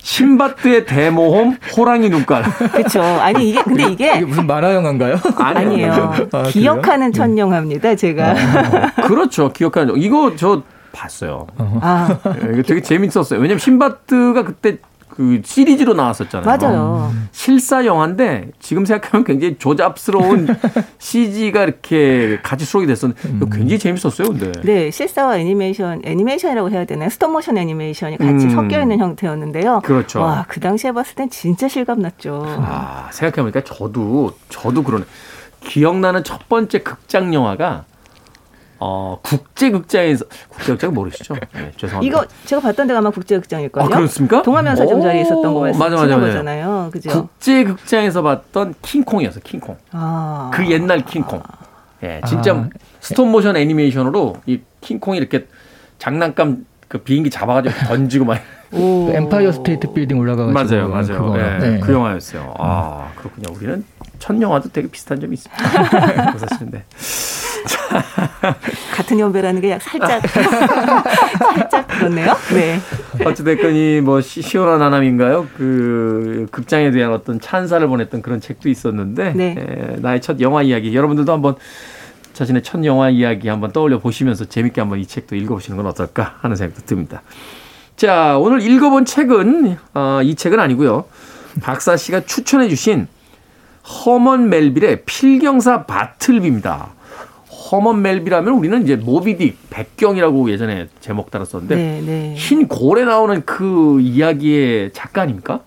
신바트의 0.00 0.86
대모험 0.86 1.56
호랑이 1.76 2.08
눈깔. 2.08 2.42
그렇죠. 2.72 3.02
아니 3.02 3.50
이게 3.50 3.62
근데 3.62 3.84
이게 3.84 4.16
이게 4.16 4.24
무슨 4.24 4.46
만화 4.46 4.74
영화인가요? 4.74 5.16
아니에요. 5.36 6.14
아? 6.32 6.42
기억하는 6.44 7.12
첫 7.12 7.36
영화입니다. 7.36 7.94
제가. 7.94 8.34
그렇죠. 9.06 9.52
기억하는 9.52 9.88
적. 9.94 10.02
이거 10.02 10.32
저 10.36 10.62
봤어요. 10.92 11.46
아, 11.58 12.18
예, 12.26 12.52
이거 12.54 12.62
되게 12.62 12.80
재밌었어요. 12.80 13.38
왜냐면 13.38 13.58
신바트가 13.58 14.44
그때 14.44 14.78
그 15.16 15.40
시리즈로 15.42 15.94
나왔었잖아요. 15.94 16.44
맞아요. 16.44 17.10
실사 17.32 17.86
영화인데 17.86 18.50
지금 18.60 18.84
생각하면 18.84 19.24
굉장히 19.24 19.56
조잡스러운 19.58 20.46
CG가 20.98 21.62
이렇게 21.64 22.38
같이 22.42 22.66
수록이 22.66 22.86
됐었는데 22.86 23.28
이거 23.36 23.46
굉장히 23.46 23.78
재밌었어요, 23.78 24.28
근데. 24.28 24.52
네, 24.62 24.90
실사와 24.90 25.38
애니메이션, 25.38 26.02
애니메이션이라고 26.04 26.70
해야 26.70 26.84
되나요? 26.84 27.08
스톱모션 27.08 27.56
애니메이션이 27.56 28.18
같이 28.18 28.44
음. 28.44 28.50
섞여 28.50 28.82
있는 28.82 28.98
형태였는데요. 28.98 29.80
그렇죠. 29.84 30.20
와, 30.20 30.44
그 30.48 30.60
당시에 30.60 30.92
봤을 30.92 31.14
땐 31.14 31.30
진짜 31.30 31.66
실감 31.66 32.00
났죠. 32.00 32.44
아, 32.46 33.08
생각해보니까 33.10 33.62
저도, 33.64 34.34
저도 34.50 34.82
그러네. 34.82 35.06
기억나는 35.60 36.24
첫 36.24 36.46
번째 36.50 36.80
극장 36.80 37.32
영화가, 37.32 37.84
어, 38.78 39.18
국제극장에서, 39.22 40.24
국제극장 40.48 40.92
모르시죠? 40.94 41.34
네, 41.54 41.72
죄송합니다. 41.76 42.00
이거 42.00 42.26
제가 42.44 42.60
봤던 42.62 42.86
데가 42.86 42.98
아마 42.98 43.10
국제극장일걸요. 43.10 43.84
아, 43.84 43.88
그렇습니까? 43.88 44.42
동화면사점 44.42 44.98
오, 44.98 45.02
자리에 45.02 45.22
있었던 45.22 45.54
거 45.54 45.60
말씀하시는 45.60 45.96
맞아, 45.98 46.06
맞아, 46.06 46.16
맞아. 46.16 46.26
거잖아요. 46.26 46.90
그죠? 46.92 47.10
국제극장에서 47.10 48.22
봤던 48.22 48.74
킹콩이었어, 48.82 49.40
킹콩. 49.40 49.76
아. 49.92 50.50
그 50.52 50.70
옛날 50.70 51.04
킹콩. 51.04 51.42
예, 52.02 52.20
진짜 52.26 52.54
아. 52.54 52.68
스톱모션 53.00 53.56
애니메이션으로 53.56 54.36
이 54.46 54.60
킹콩이 54.82 55.16
이렇게 55.18 55.46
장난감 55.98 56.66
그 56.88 56.98
비행기 56.98 57.30
잡아가지고 57.30 57.74
던지고 57.88 58.24
막. 58.26 58.40
오. 58.72 59.06
그 59.06 59.12
엠파이어 59.14 59.52
스테이트 59.52 59.92
빌딩 59.92 60.18
올라가가지고 60.18 60.52
맞아요, 60.52 60.88
맞아요. 60.88 61.24
그거. 61.24 61.38
예, 61.38 61.58
네. 61.58 61.80
그 61.80 61.92
영화였어요. 61.92 62.54
아, 62.58 63.12
그렇군요. 63.16 63.54
우리는 63.56 63.84
첫 64.18 64.40
영화도 64.40 64.70
되게 64.70 64.88
비슷한 64.88 65.20
점이 65.20 65.34
있습니다. 65.34 66.32
그 66.32 66.38
사실인데. 66.38 66.84
같은 68.94 69.18
연배라는 69.18 69.60
게 69.60 69.70
약 69.70 69.82
살짝 69.82 70.22
살짝 70.28 71.88
그렇네요. 71.88 72.34
네. 72.54 72.80
어찌됐건 73.24 73.74
이뭐 73.74 74.20
시원한 74.20 74.82
하남인가요? 74.82 75.48
그 75.56 76.46
극장에 76.50 76.90
대한 76.90 77.12
어떤 77.12 77.40
찬사를 77.40 77.86
보냈던 77.86 78.22
그런 78.22 78.40
책도 78.40 78.68
있었는데 78.68 79.32
네. 79.34 79.54
에, 79.58 79.96
나의 80.00 80.20
첫 80.20 80.40
영화 80.40 80.62
이야기 80.62 80.94
여러분들도 80.94 81.32
한번 81.32 81.56
자신의 82.32 82.62
첫 82.62 82.84
영화 82.84 83.08
이야기 83.10 83.48
한번 83.48 83.72
떠올려 83.72 83.98
보시면서 83.98 84.44
재밌게 84.44 84.80
한번 84.80 84.98
이 84.98 85.06
책도 85.06 85.36
읽어보시는 85.36 85.76
건 85.76 85.86
어떨까 85.86 86.36
하는 86.40 86.54
생각도 86.56 86.84
듭니다. 86.86 87.22
자 87.96 88.36
오늘 88.38 88.60
읽어본 88.60 89.04
책은 89.06 89.78
어, 89.94 90.20
이 90.22 90.34
책은 90.34 90.60
아니고요. 90.60 91.04
박사 91.62 91.96
씨가 91.96 92.20
추천해주신 92.20 93.08
허먼 94.04 94.48
멜빌의 94.50 95.04
필경사 95.06 95.84
바틀비입니다. 95.86 96.95
허먼 97.70 98.02
멜빌하면 98.02 98.54
우리는 98.54 98.82
이제 98.82 98.96
모비딕 98.96 99.54
백경이라고 99.70 100.50
예전에 100.50 100.88
제목 101.00 101.30
달았었는데 101.30 101.74
네, 101.74 102.02
네. 102.04 102.34
흰 102.36 102.68
골에 102.68 103.04
나오는 103.04 103.42
그 103.44 104.00
이야기의 104.00 104.92
작가 104.92 105.22
아닙니까? 105.22 105.60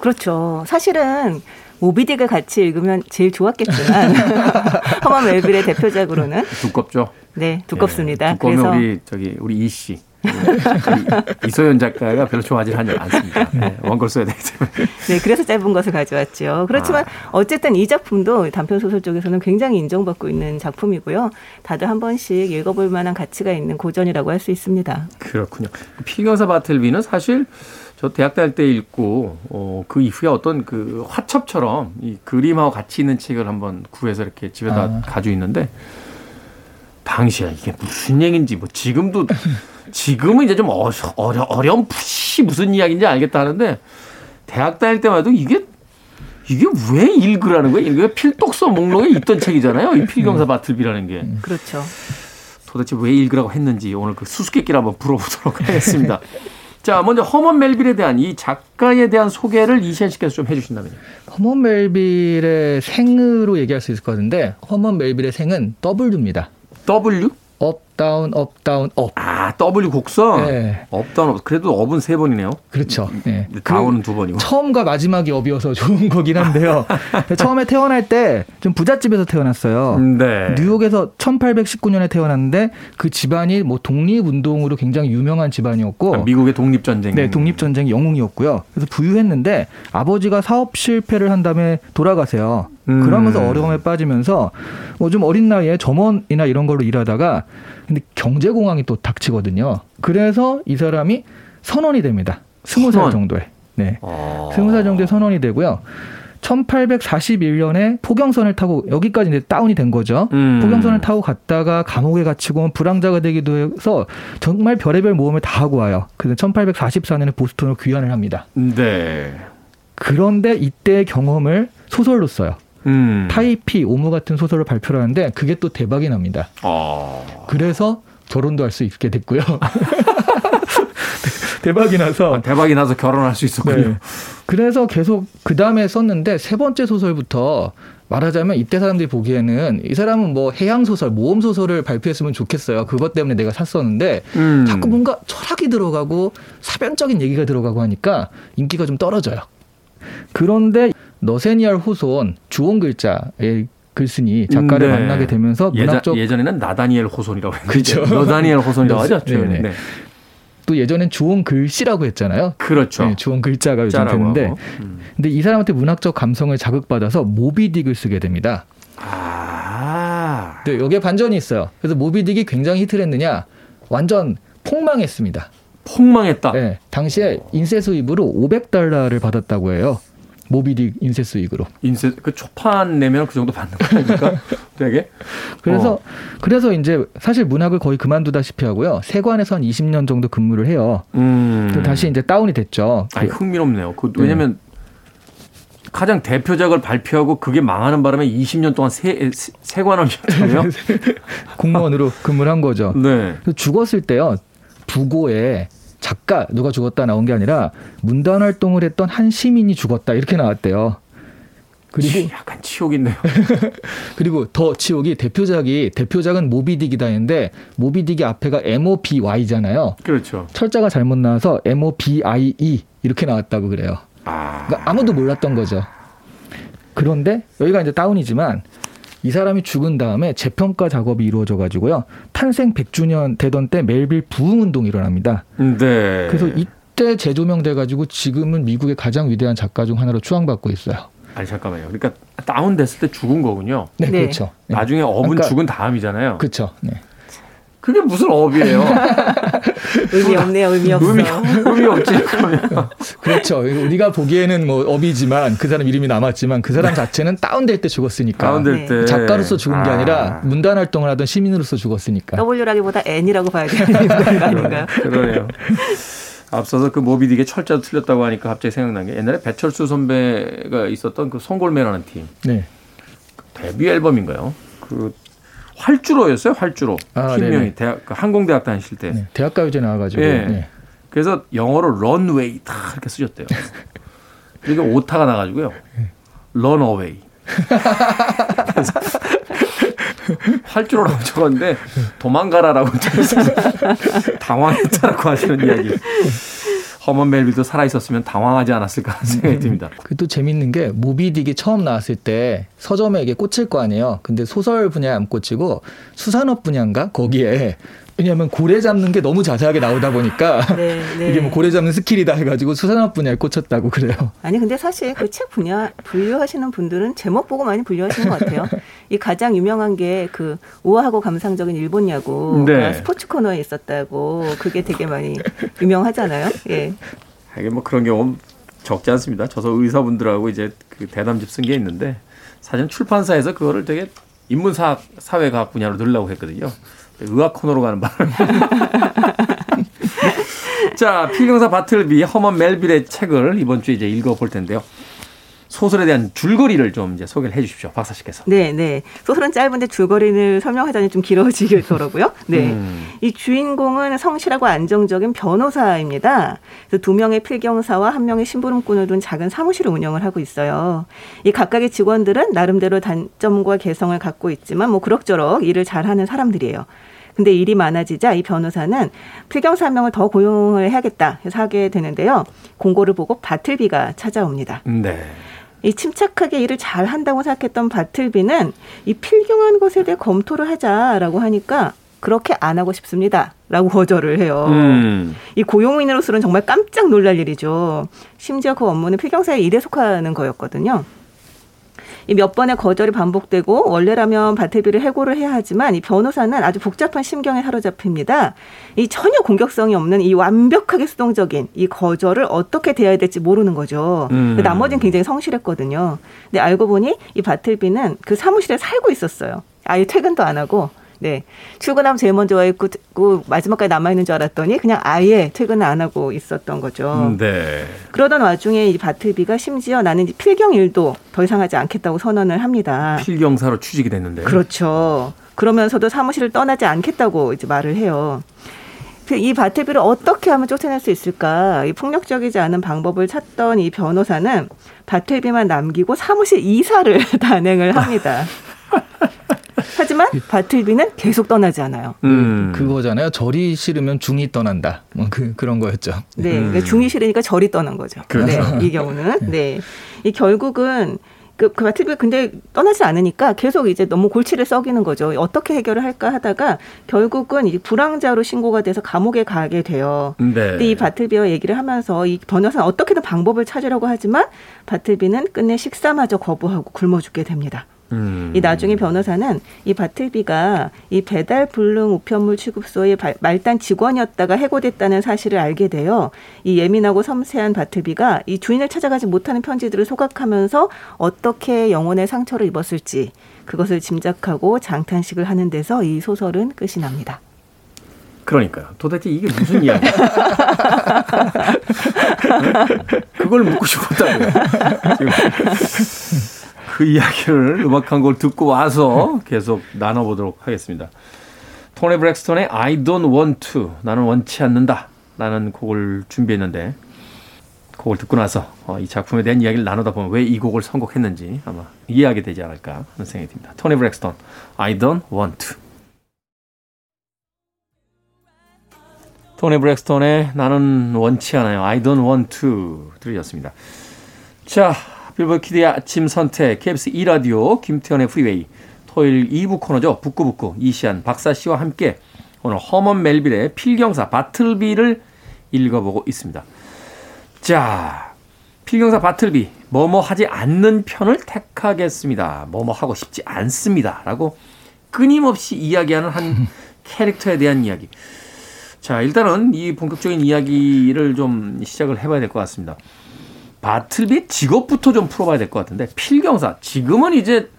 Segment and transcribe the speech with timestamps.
[0.00, 0.64] 그렇죠.
[0.66, 1.40] 사실은
[1.80, 4.14] 모비딕을 같이 읽으면 제일 좋았겠지만
[5.04, 7.08] 허먼 멜빌의 대표작으로는 두껍죠.
[7.34, 8.30] 네 두껍습니다.
[8.30, 9.98] 예, 두꺼우면 그래서 우리 저기 우리 이 씨.
[10.26, 13.50] 우리 이소연 작가가 별로 좋아하지 않습니다.
[13.52, 14.90] 네, 원고를 써야 되기 때문에.
[15.08, 16.64] 네 그래서 짧은 것을 가져왔죠.
[16.68, 17.28] 그렇지만 아.
[17.32, 21.30] 어쨌든 이 작품도 단편 소설 쪽에서는 굉장히 인정받고 있는 작품이고요.
[21.62, 25.08] 다들 한 번씩 읽어볼 만한 가치가 있는 고전이라고 할 수 있습니다.
[25.18, 25.68] 그렇군요.
[26.04, 27.46] 필경사 바틀비는 사실
[27.96, 33.18] 저 대학 다닐 때 읽고 어, 그 이후에 어떤 그 화첩처럼 이 그림하고 같이 있는
[33.18, 35.02] 책을 한번 구해서 이렇게 집에다 아.
[35.06, 35.68] 가지고 있는데
[37.04, 39.26] 당시에 이게 무슨 얘기인지 뭐 지금도
[39.92, 43.78] 지금은 이제 좀 어, 어려 어려운 푸시 무슨 이야기인지 알겠다 하는데
[44.46, 45.64] 대학 다닐 때만 해도 이게
[46.48, 47.82] 이게 왜 읽으라는 거야?
[47.82, 49.94] 이게 필독서 목록에 있던 책이잖아요.
[49.96, 51.26] 이 필경사 바틀비라는 게.
[51.42, 51.82] 그렇죠.
[52.66, 56.20] 도대체 왜 읽으라고 했는지 오늘 그 수수께끼를 한번 풀어보도록 하겠습니다.
[56.82, 60.94] 자, 먼저 허먼 멜빌에 대한 이 작가에 대한 소개를 이시안 씨께서 좀 해주신다면요.
[61.36, 66.50] 허먼 멜빌의 생으로 얘기할 수 있을 것 같은데 허먼 멜빌의 생은 W입니다.
[66.86, 67.30] W?
[67.58, 69.10] up down up down up.
[69.14, 70.46] 아, W 곡선?
[70.46, 70.86] 네.
[70.90, 71.44] up down up.
[71.44, 72.50] 그래도 up은 세 번이네요.
[72.70, 73.08] 그렇죠.
[73.24, 73.48] 네.
[73.64, 74.36] down은 두 번이고.
[74.36, 76.84] 처음과 마지막이 up이어서 좋은 거긴 한데요.
[77.38, 79.98] 처음에 태어날 때 좀 부잣집에서 태어났어요.
[79.98, 80.54] 네.
[80.58, 87.14] 뉴욕에서 1819년에 태어났는데 그 집안이 뭐 독립운동으로 굉장히 유명한 집안이었고 아, 미국의 독립전쟁.
[87.14, 88.62] 네, 독립전쟁 영웅이었고요.
[88.74, 92.68] 그래서 부유했는데 아버지가 사업 실패를 한 다음에 돌아가세요.
[92.88, 93.02] 음.
[93.04, 94.50] 그러면서 어려움에 빠지면서
[94.98, 97.44] 뭐 좀 어린 나이에 점원이나 이런 걸로 일하다가
[97.86, 99.80] 근데 경제공황이 또 닥치거든요.
[100.00, 101.24] 그래서 이 사람이
[101.62, 102.40] 선원이 됩니다.
[102.64, 103.10] 스무 살.
[103.10, 103.48] 정도에.
[103.76, 103.98] 네.
[104.02, 104.50] 어.
[104.54, 105.80] 스무 살 정도에 선원이 되고요.
[106.40, 110.28] 1841년에 포경선을 타고 여기까지 이제 다운이 된 거죠.
[110.32, 110.60] 음.
[110.62, 114.06] 포경선을 타고 갔다가 감옥에 갇히고 불황자가 되기도 해서
[114.40, 116.06] 정말 별의별 모험을 다 하고 와요.
[116.16, 118.46] 그래서 1844년에 보스턴으로 귀환을 합니다.
[118.54, 119.34] 네.
[119.94, 122.54] 그런데 이때의 경험을 소설로 써요.
[122.86, 123.28] 음.
[123.30, 126.48] 타이피, 오무 같은 소설을 발표를 하는데 그게 또 대박이 납니다.
[126.62, 127.44] 어.
[127.48, 129.40] 그래서 결혼도 할 수 있게 됐고요.
[131.62, 133.76] 대박이 나서 아, 대박이 나서 결혼할 수 있었군요.
[133.76, 133.96] 네.
[134.46, 137.72] 그래서 계속 그 다음에 썼는데 세 번째 소설부터
[138.08, 142.86] 말하자면 이때 사람들이 보기에는 이 사람은 뭐 해양 소설, 모험 소설을 발표했으면 좋겠어요.
[142.86, 144.64] 그것 때문에 내가 샀었는데 음.
[144.68, 149.40] 자꾸 뭔가 철학이 들어가고 사변적인 얘기가 들어가고 하니까 인기가 좀 떨어져요.
[150.32, 154.98] 그런데 너세니알 호손 주원 글자의 글쓴이 작가를 네.
[154.98, 158.14] 만나게 되면서 문학적 예전, 에는 나다니엘 호손이라고 했는데 그렇죠.
[158.14, 159.20] 너다니엘 호손이라고 하죠.
[159.20, 159.40] 네네.
[159.40, 159.58] 최근에.
[159.60, 159.72] 네.
[160.66, 162.54] 또 예전엔 주원 글씨라고 했잖아요.
[162.58, 163.06] 그렇죠.
[163.06, 164.52] 네, 주원 글자가 요즘 되는데.
[164.80, 164.98] 음.
[165.14, 168.66] 근데 이 사람한테 문학적 감성을 자극받아서 모비딕을 쓰게 됩니다.
[168.96, 170.60] 아.
[170.64, 171.70] 근데 여기에 반전이 있어요.
[171.80, 173.46] 그래서 모비딕이 굉장히 히트를 했느냐?
[173.88, 175.50] 완전 폭망했습니다.
[175.84, 176.52] 폭망했다.
[176.52, 180.00] 네, 당시에 인쇄 수입으로 500달러를 받았다고 해요.
[180.50, 181.66] 모비딕 인쇄 수익으로.
[181.82, 184.32] 인쇄 그 초판 내면 그 정도 받는 거 아닙니까?
[184.76, 185.10] 되게.
[185.62, 185.98] 그래서 어.
[186.40, 189.00] 그래서 이제 사실 문학을 거의 그만두다시피 하고요.
[189.04, 191.02] 세관에서 한 20년 정도 근무를 해요.
[191.14, 191.70] 음.
[191.74, 193.08] 또 다시 이제 다운이 됐죠.
[193.14, 193.94] 아니 흥미롭네요.
[193.94, 194.58] 그 왜냐면
[195.92, 199.30] 가장 대표작을 발표하고 그게 망하는 바람에 20년 동안 세
[199.62, 200.64] 세관원이었잖아요.
[201.56, 202.92] 공무원으로 근무를 한 거죠.
[202.94, 203.36] 네.
[203.54, 204.36] 죽었을 때요.
[204.86, 205.68] 부고에
[206.06, 210.98] 작가 누가 죽었다 나온 게 아니라 문단 활동을 했던 한 시민이 죽었다 이렇게 나왔대요.
[211.90, 213.16] 그리고 약간 치욕인데요.
[214.14, 219.96] 그리고 더 치욕이 대표작이 대표작은 모비딕이다 했는데 모비딕이 앞에가 MOBY잖아요.
[220.04, 220.46] 그렇죠.
[220.52, 223.98] 철자가 잘못 나와서 MOBIE 이렇게 나왔다고 그래요.
[224.26, 225.82] 아, 그러니까 아무도 몰랐던 거죠.
[226.94, 228.62] 그런데 여기가 이제 다운이지만
[229.26, 232.04] 이 사람이 죽은 다음에 재평가 작업이 이루어져 가지고요.
[232.32, 235.42] 탄생 100주년 되던 때 멜빌 부흥 운동이 일어납니다.
[235.56, 236.28] 네.
[236.28, 240.96] 그래서 이때 재조명돼 가지고 지금은 미국의 가장 위대한 작가 중 하나로 추앙받고 있어요.
[241.34, 241.88] 아니 잠깐만요.
[241.88, 242.12] 그러니까
[242.44, 243.88] 다운 됐을 때 죽은 거군요.
[243.98, 244.20] 네, 네.
[244.20, 244.50] 그렇죠.
[244.68, 244.76] 네.
[244.76, 246.32] 나중에 업은 그러니까- 죽은 다음이잖아요.
[246.34, 246.70] 그, 그렇죠.
[246.80, 246.92] 네.
[247.94, 248.84] 게 무슨 업이에요?
[250.12, 250.72] 의미 없네요.
[250.72, 251.08] 의미 없어.
[251.10, 251.24] 의미
[251.64, 252.60] 의미 없지 그러면.
[253.20, 253.60] 그렇죠.
[253.60, 258.46] 우리가 보기에는 뭐 업이지만 그 사람 이름이 남았지만 그 사람 자체는 다운될 때 죽었으니까.
[258.46, 258.86] 다운될 네.
[258.86, 259.94] 때 작가로서 죽은 게 아.
[259.94, 262.42] 아니라 문단 활동을 하던 시민으로서 죽었으니까.
[262.42, 264.86] W라기보다 N이라고 봐야 되는 거 아닌가요?
[265.02, 265.48] 그러네요.
[266.50, 272.04] 앞서서 그 모비딕의 철자도 틀렸다고 하니까 갑자기 생각난 게 옛날에 배철수 선배가 있었던 그 송골매라는
[272.06, 272.64] 팀 네.
[273.54, 274.54] 데뷔 앨범인가요?
[274.80, 275.12] 그
[275.76, 276.96] 활주로였어요, 활주로.
[277.14, 277.74] 아, 팀명이.
[277.74, 279.12] 대학 그 항공대학 다니실 때.
[279.12, 279.26] 네.
[279.34, 280.22] 대학가요제 나와가지고.
[280.22, 280.38] 예.
[280.46, 280.68] 네.
[281.10, 283.46] 그래서 영어로 런웨이 다 이렇게 쓰셨대요.
[284.66, 285.72] 이게 오타가 나가지고요.
[286.52, 287.20] 런어웨이.
[288.72, 288.92] 그래서
[290.64, 291.76] 활주로라고 적었는데
[292.18, 292.90] 도망가라라고
[294.40, 295.94] 당황했다라고 하시는 이야기.
[297.06, 299.90] 허먼 멜빌도 살아 있었으면 당황하지 않았을까 하는 생각이 듭니다.
[300.02, 304.20] 그 또 재밌는 게 모비딕이 처음 나왔을 때 서점에 이게 꽂힐 거 아니에요.
[304.22, 305.82] 근데 소설 분야에 안 꽂히고
[306.14, 307.76] 수산업 분야인가 거기에
[308.18, 311.30] 왜냐하면 고래 잡는 게 너무 자세하게 나오다 보니까 네, 네.
[311.30, 314.32] 이게 뭐 고래 잡는 스킬이다 해가지고 수산업 분야에 꽂혔다고 그래요.
[314.42, 318.64] 아니 근데 사실 그 책 분야 분류하시는 분들은 제목 보고 많이 분류하시는 것 같아요.
[319.10, 322.92] 이 가장 유명한 게 그 우아하고 감상적인 일본 야구 네.
[322.94, 325.36] 스포츠 코너에 있었다고 그게 되게 많이
[325.80, 326.50] 유명하잖아요.
[326.70, 326.94] 예.
[327.52, 328.38] 하긴 뭐 그런 경험
[328.82, 329.46] 적지 않습니다.
[329.46, 332.16] 저서 의사분들하고 이제 그 대담집 쓴 게 있는데
[332.60, 334.10] 사실 출판사에서 그거를 되게
[334.48, 336.70] 인문사학 사회과학 분야로 넣으려고 했거든요.
[337.20, 338.32] 의학 코너로 가는 바람에.
[340.96, 344.82] 자, 필경사 바틀비 허먼 멜빌의 책을 이번 주에 이제 읽어볼 텐데요.
[345.76, 347.90] 소설에 대한 줄거리를 좀 이제 소개를 해 주십시오.
[347.90, 348.44] 박사 씨께서.
[348.46, 349.02] 네, 네.
[349.24, 352.32] 소설은 짧은데 줄거리를 설명하자니 좀 길어지겠더라고요.
[352.48, 352.72] 네.
[352.72, 353.06] 음.
[353.20, 356.60] 이 주인공은 성실하고 안정적인 변호사입니다.
[356.88, 361.04] 그래서 두 명의 필경사와 한 명의 심부름꾼을 둔 작은 사무실을 운영을 하고 있어요.
[361.44, 366.86] 이 각각의 직원들은 나름대로 단점과 개성을 갖고 있지만 뭐 그럭저럭 일을 잘하는 사람들이에요.
[367.34, 369.10] 근데 일이 많아지자 이 변호사는
[369.50, 372.44] 필경사 한 명을 더 고용을 해야겠다 해서 하게 되는데요.
[372.78, 374.80] 공고를 보고 바틀비가 찾아옵니다.
[374.84, 375.22] 네.
[375.82, 378.72] 이 침착하게 일을 잘 한다고 생각했던 바틀비는
[379.04, 383.54] 이 필경한 것에 대해 검토를 하자라고 하니까 그렇게 안 하고 싶습니다.
[383.68, 384.66] 라고 거절을 해요.
[384.68, 385.36] 음.
[385.54, 388.08] 이 고용인으로서는 정말 깜짝 놀랄 일이죠.
[388.38, 391.04] 심지어 그 업무는 필경사의 일에 속하는 거였거든요.
[392.28, 398.54] 이몇 번의 거절이 반복되고 원래라면 바틀비를 해고를 해야 하지만 이 변호사는 아주 복잡한 심경에 사로잡힙니다.
[398.96, 404.28] 이 전혀 공격성이 없는 이 완벽하게 수동적인 이 거절을 어떻게 대해야 될지 모르는 거죠.
[404.32, 404.58] 음.
[404.62, 406.18] 나머지는 굉장히 성실했거든요.
[406.50, 409.62] 근데 알고 보니 이 바틀비는 그 사무실에 살고 있었어요.
[409.84, 410.90] 아예 퇴근도 안 하고.
[411.18, 411.44] 네.
[411.78, 416.00] 출근하면 제일 먼저 와 있고 그 마지막까지 남아 있는 줄 알았더니 그냥 아예 퇴근을 안
[416.00, 417.34] 하고 있었던 거죠.
[417.38, 417.86] 네.
[418.12, 423.16] 그러던 와중에 이 바틀비가 심지어 나는 이 필경 일도 더 이상 하지 않겠다고 선언을 합니다.
[423.20, 424.42] 필경사로 취직이 됐는데.
[424.42, 425.32] 그렇죠.
[425.54, 428.42] 그러면서도 사무실을 떠나지 않겠다고 이제 말을 해요.
[429.26, 431.84] 그이 바틀비를 어떻게 하면 쫓아낼 수 있을까?
[431.84, 434.68] 이 폭력적이지 않은 방법을 찾던 이 변호사는
[435.06, 438.44] 바틀비만 남기고 사무실 이사를 단행을 합니다.
[439.96, 442.14] 하지만 바틀비는 계속 떠나지 않아요.
[442.24, 442.72] 음.
[442.74, 443.30] 그거잖아요.
[443.30, 445.02] 절이 싫으면 중이 떠난다.
[445.14, 446.12] 뭐 그, 그런 거였죠.
[446.36, 446.68] 네, 음.
[446.68, 448.20] 그러니까 중이 싫으니까 절이 떠난 거죠.
[448.28, 448.76] 그렇죠.
[448.76, 449.80] 네, 이 경우는 네,
[450.24, 451.18] 이 결국은
[451.56, 455.32] 그, 그 바틀비가 근데 떠나지 않으니까 계속 이제 너무 골치를 썩이는 거죠.
[455.38, 460.34] 어떻게 해결을 할까 하다가 결국은 이 불황자로 신고가 돼서 감옥에 가게 돼요.
[460.38, 460.52] 네.
[460.52, 464.46] 근데 이 바틀비와 얘기를 하면서 이 변호사는 어떻게든 방법을 찾으려고 하지만
[464.84, 467.86] 바틀비는 끝내 식사마저 거부하고 굶어 죽게 됩니다.
[468.12, 468.52] 음.
[468.54, 475.58] 이 나중에 변호사는 이 바틀비가 이 배달 불능 우편물 취급소의 발- 말단 직원이었다가 해고됐다는 사실을
[475.58, 476.30] 알게 돼요.
[476.62, 483.32] 이 예민하고 섬세한 바틀비가 이 주인을 찾아가지 못하는 편지들을 소각하면서 어떻게 영혼의 상처를 입었을지
[483.64, 487.40] 그것을 짐작하고 장탄식을 하는 데서 이 소설은 끝이 납니다.
[488.44, 488.86] 그러니까요.
[488.98, 490.12] 도대체 이게 무슨 이야기야?
[493.38, 494.48] 그걸 묻고 싶었다고요.
[495.18, 495.32] 지금
[496.96, 501.10] 그 이야기를 음악 한곡 듣고 와서 계속 나눠보도록 하겠습니다.
[501.94, 506.94] 토니 브렉스턴의 I don't want to 나는 원치 않는다 라는 곡을 준비했는데
[507.98, 511.84] 곡을 듣고 나서 어, 이 작품에 대한 이야기를 나누다 보면 왜 이 곡을 선곡했는지 아마
[512.08, 513.74] 이해하게 되지 않을까 하는 생각이 듭니다.
[513.76, 514.34] 토니 브렉스턴,
[514.78, 515.76] I don't want to.
[519.58, 521.84] 토니 브렉스턴의 나는 원치 않아요.
[521.84, 523.72] I don't want to 들으셨습니다.
[524.64, 524.94] 자,
[525.36, 528.66] 빌보드 키드의 아침 선택, KBS 2라디오, 김태현의 프리웨이,
[529.06, 530.20] 토요일 2부 코너죠.
[530.20, 532.18] 북구북구, 이시안, 박사 씨와 함께
[532.62, 535.20] 오늘 허먼 멜빌의 필경사 바틀비를
[535.72, 536.64] 읽어보고 있습니다.
[537.60, 538.34] 자,
[538.86, 542.66] 필경사 바틀비, 뭐뭐 하지 않는 편을 택하겠습니다.
[542.70, 544.22] 뭐뭐 하고 싶지 않습니다.
[544.24, 544.56] 라고
[545.10, 546.66] 끊임없이 이야기하는 한
[547.04, 548.08] 캐릭터에 대한 이야기.
[549.00, 552.96] 자, 일단은 이 본격적인 이야기를 좀 시작을 해봐야 될 것 같습니다.
[553.86, 556.76] 바틀비 직업부터 좀 풀어봐야 될 것 같은데, 필경사.
[556.80, 557.70] 지금은 이제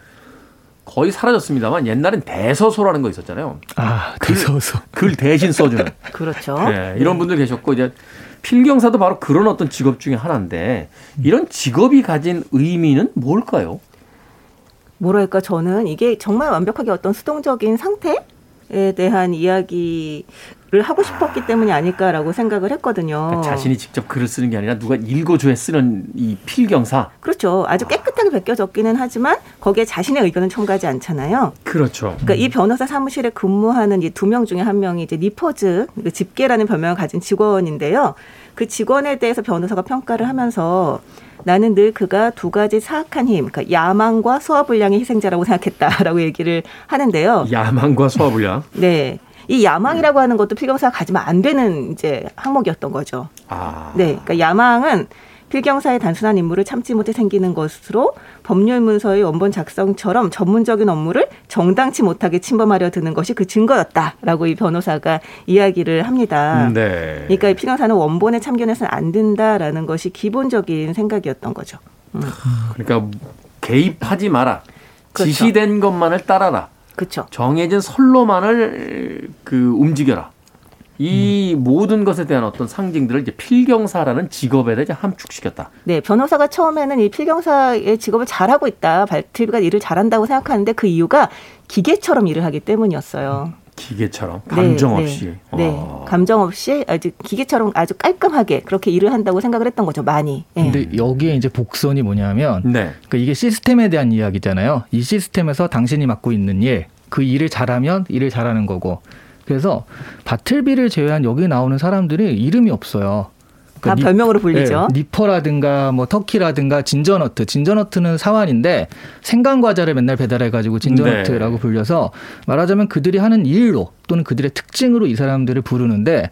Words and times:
거의 0.86 1.12
사라졌습니다만, 1.12 1.86
옛날엔 1.86 2.22
대서소라는 2.22 3.02
거 3.02 3.10
있었잖아요. 3.10 3.60
아, 3.76 4.16
대서소. 4.22 4.80
글 4.92 5.18
대신 5.18 5.52
써주는. 5.52 5.86
그렇죠. 6.14 6.58
네, 6.70 6.96
이런 6.98 7.18
분들 7.18 7.36
계셨고, 7.36 7.74
이제 7.74 7.92
필경사도 8.42 8.98
바로 9.00 9.20
그런 9.20 9.48
어떤 9.50 9.70
직업 9.70 10.00
중에 10.00 10.16
하나인데, 10.16 10.88
이런 11.22 11.50
직업이 11.50 12.02
가진 12.02 12.44
의미는 12.54 13.12
뭘까요? 13.14 13.82
뭐랄까 15.00 15.42
저는 15.42 15.88
이게 15.88 16.18
정말 16.18 16.50
완벽하게 16.52 16.90
어떤 16.90 17.12
수동적인 17.14 17.76
상태 17.78 18.16
에 18.70 18.92
대한 18.94 19.34
이야기 19.34 20.26
를 20.70 20.82
하고 20.82 21.02
싶었기 21.02 21.46
때문이 21.46 21.72
아닐까라고 21.72 22.34
생각을 22.34 22.72
했거든요. 22.72 23.28
그러니까 23.30 23.52
자신이 23.52 23.78
직접 23.78 24.06
글을 24.10 24.28
쓰는 24.28 24.50
게 24.50 24.58
아니라 24.58 24.78
누가 24.78 24.96
읽어줘야 24.96 25.56
쓰는 25.56 26.04
이 26.14 26.36
필경사. 26.46 27.10
그렇죠. 27.22 27.64
아주 27.70 27.88
깨끗하게 27.88 28.32
베껴졌기는 28.32 28.98
하지만 28.98 29.38
거기에 29.62 29.86
자신의 29.86 30.24
의견은 30.24 30.50
첨가하지 30.50 30.86
않잖아요. 30.88 31.54
그렇죠. 31.64 32.08
그러니까 32.20 32.34
이 32.36 32.50
변호사 32.50 32.86
사무실에 32.86 33.30
근무하는 33.30 34.02
이 34.04 34.10
두 34.10 34.26
명 34.28 34.44
중에 34.46 34.60
한 34.60 34.82
명이 34.82 35.04
이제 35.04 35.16
니퍼즈 35.16 35.88
그 36.04 36.12
집게라는 36.12 36.66
별명을 36.68 36.96
가진 36.98 37.22
직원인데요. 37.22 38.16
그 38.54 38.68
직원에 38.68 39.20
대해서 39.20 39.42
변호사가 39.42 39.84
평가를 39.84 40.28
하면서 40.28 41.00
나는 41.46 41.76
늘 41.76 41.94
그가 41.94 42.32
두 42.32 42.52
가지 42.52 42.82
사악한 42.82 43.28
힘, 43.30 43.46
그러니까 43.50 43.72
야망과 43.72 44.40
소화불량의 44.42 45.00
희생자라고 45.00 45.46
생각했다라고 45.46 46.22
얘기를 46.24 46.64
하는데요. 46.88 47.48
야망과 47.52 48.10
소화불량. 48.10 48.64
네. 48.74 49.20
이 49.48 49.64
야망이라고 49.64 50.20
하는 50.20 50.38
것도 50.38 50.56
필경사가 50.56 50.98
가지면 50.98 51.24
안 51.26 51.42
되는 51.42 51.92
이제 51.92 52.26
항목이었던 52.36 52.92
거죠. 52.92 53.30
아. 53.48 53.94
네. 53.96 54.20
그러니까 54.24 54.40
야망은 54.40 55.08
필경사의 55.50 56.00
단순한 56.00 56.38
임무를 56.38 56.66
참지 56.66 56.94
못해 56.94 57.14
생기는 57.14 57.54
것으로 57.54 58.14
법률 58.44 58.82
문서의 58.82 59.24
원본 59.24 59.52
작성처럼 59.52 60.30
전문적인 60.30 60.90
업무를 60.90 61.30
정당치 61.48 62.04
못하게 62.04 62.40
침범하려 62.40 62.90
드는 62.90 63.14
것이 63.14 63.34
그 63.34 63.46
증거였다라고 63.46 64.48
이 64.48 64.56
변호사가 64.56 65.22
이야기를 65.46 66.06
합니다. 66.06 66.70
네. 66.74 67.24
그러니까 67.28 67.50
이 67.50 67.54
필경사는 67.54 67.96
원본에 67.96 68.42
참견해서는 68.42 68.90
안 68.92 69.12
된다라는 69.14 69.86
것이 69.86 70.10
기본적인 70.10 70.94
생각이었던 70.94 71.54
거죠. 71.54 71.78
음. 72.16 72.22
그러니까 72.74 73.18
개입하지 73.62 74.30
마라. 74.30 74.64
그렇죠. 75.14 75.32
지시된 75.32 75.80
것만을 75.80 76.26
따라라. 76.26 76.68
그렇죠. 76.98 77.28
정해진 77.30 77.80
선로만을 77.80 79.30
그 79.44 79.72
움직여라. 79.78 80.32
이 80.98 81.56
모든 81.56 82.04
것에 82.04 82.26
대한 82.26 82.44
어떤 82.44 82.68
상징들을 82.68 83.22
이제 83.22 83.32
필경사라는 83.32 84.32
직업에 84.32 84.74
대해 84.74 84.88
함축시켰다. 84.90 85.70
네, 85.84 86.02
변호사가 86.02 86.48
처음에는 86.48 87.00
이 87.00 87.10
필경사의 87.10 88.00
직업을 88.00 88.26
잘하고 88.26 88.68
있다. 88.68 89.06
발틀비가 89.06 89.60
일을 89.60 89.80
잘한다고 89.80 90.26
생각하는데 90.26 90.74
그 90.74 90.88
이유가 90.88 91.30
기계처럼 91.68 92.26
일을 92.26 92.44
하기 92.46 92.62
때문이었어요. 92.62 93.54
기계처럼 93.78 94.42
네, 94.50 94.56
감정 94.56 94.98
네, 94.98 95.04
없이. 95.04 95.34
네, 95.56 95.70
어. 95.74 96.04
감정 96.06 96.42
없이 96.42 96.84
아주 96.88 97.12
기계처럼 97.24 97.72
아주 97.76 97.94
깔끔하게 97.94 98.62
그렇게 98.62 98.92
일을 98.92 99.14
한다고 99.14 99.40
생각을 99.40 99.66
했던 99.68 99.86
거죠. 99.86 100.04
많이. 100.04 100.44
예. 100.58 100.64
근데 100.64 100.90
여기에 100.98 101.36
이제 101.36 101.48
복선이 101.48 102.02
뭐냐면 102.02 102.64
네. 102.66 102.92
그러니까 103.08 103.18
이게 103.18 103.34
시스템에 103.34 103.88
대한 103.88 104.12
이야기잖아요. 104.12 104.84
이 104.92 105.02
시스템에서 105.02 105.68
당신이 105.68 106.06
맡고 106.06 106.34
있는 106.34 106.62
일, 106.62 106.88
그 107.08 107.24
일을 107.24 107.48
잘하면 107.48 108.06
일을 108.10 108.30
잘하는 108.30 108.66
거고. 108.66 109.02
그래서 109.46 109.86
바틀비를 110.26 110.90
제외한 110.90 111.24
여기 111.24 111.48
나오는 111.48 111.78
사람들이 111.78 112.34
이름이 112.36 112.70
없어요. 112.70 113.28
다 113.82 113.96
니- 113.96 114.02
별명으로 114.04 114.40
불리죠. 114.40 114.88
네, 114.94 115.00
니퍼라든가 115.00 115.92
뭐 115.92 116.06
터키라든가 116.06 116.82
진저너트. 116.82 117.46
진저너트는 117.46 118.18
사환인데 118.18 118.88
생강 119.22 119.62
과자를 119.62 119.94
맨날 119.94 120.16
배달해 120.16 120.50
가지고 120.50 120.80
진저너트라고 120.80 121.56
네. 121.56 121.62
불려서 121.62 122.12
말하자면 122.48 122.88
그들이 122.88 123.18
하는 123.18 123.46
일로 123.46 123.92
또는 124.08 124.24
그들의 124.24 124.52
특징으로 124.54 125.08
이 125.08 125.16
사람들을 125.16 125.62
부르는데 125.62 126.30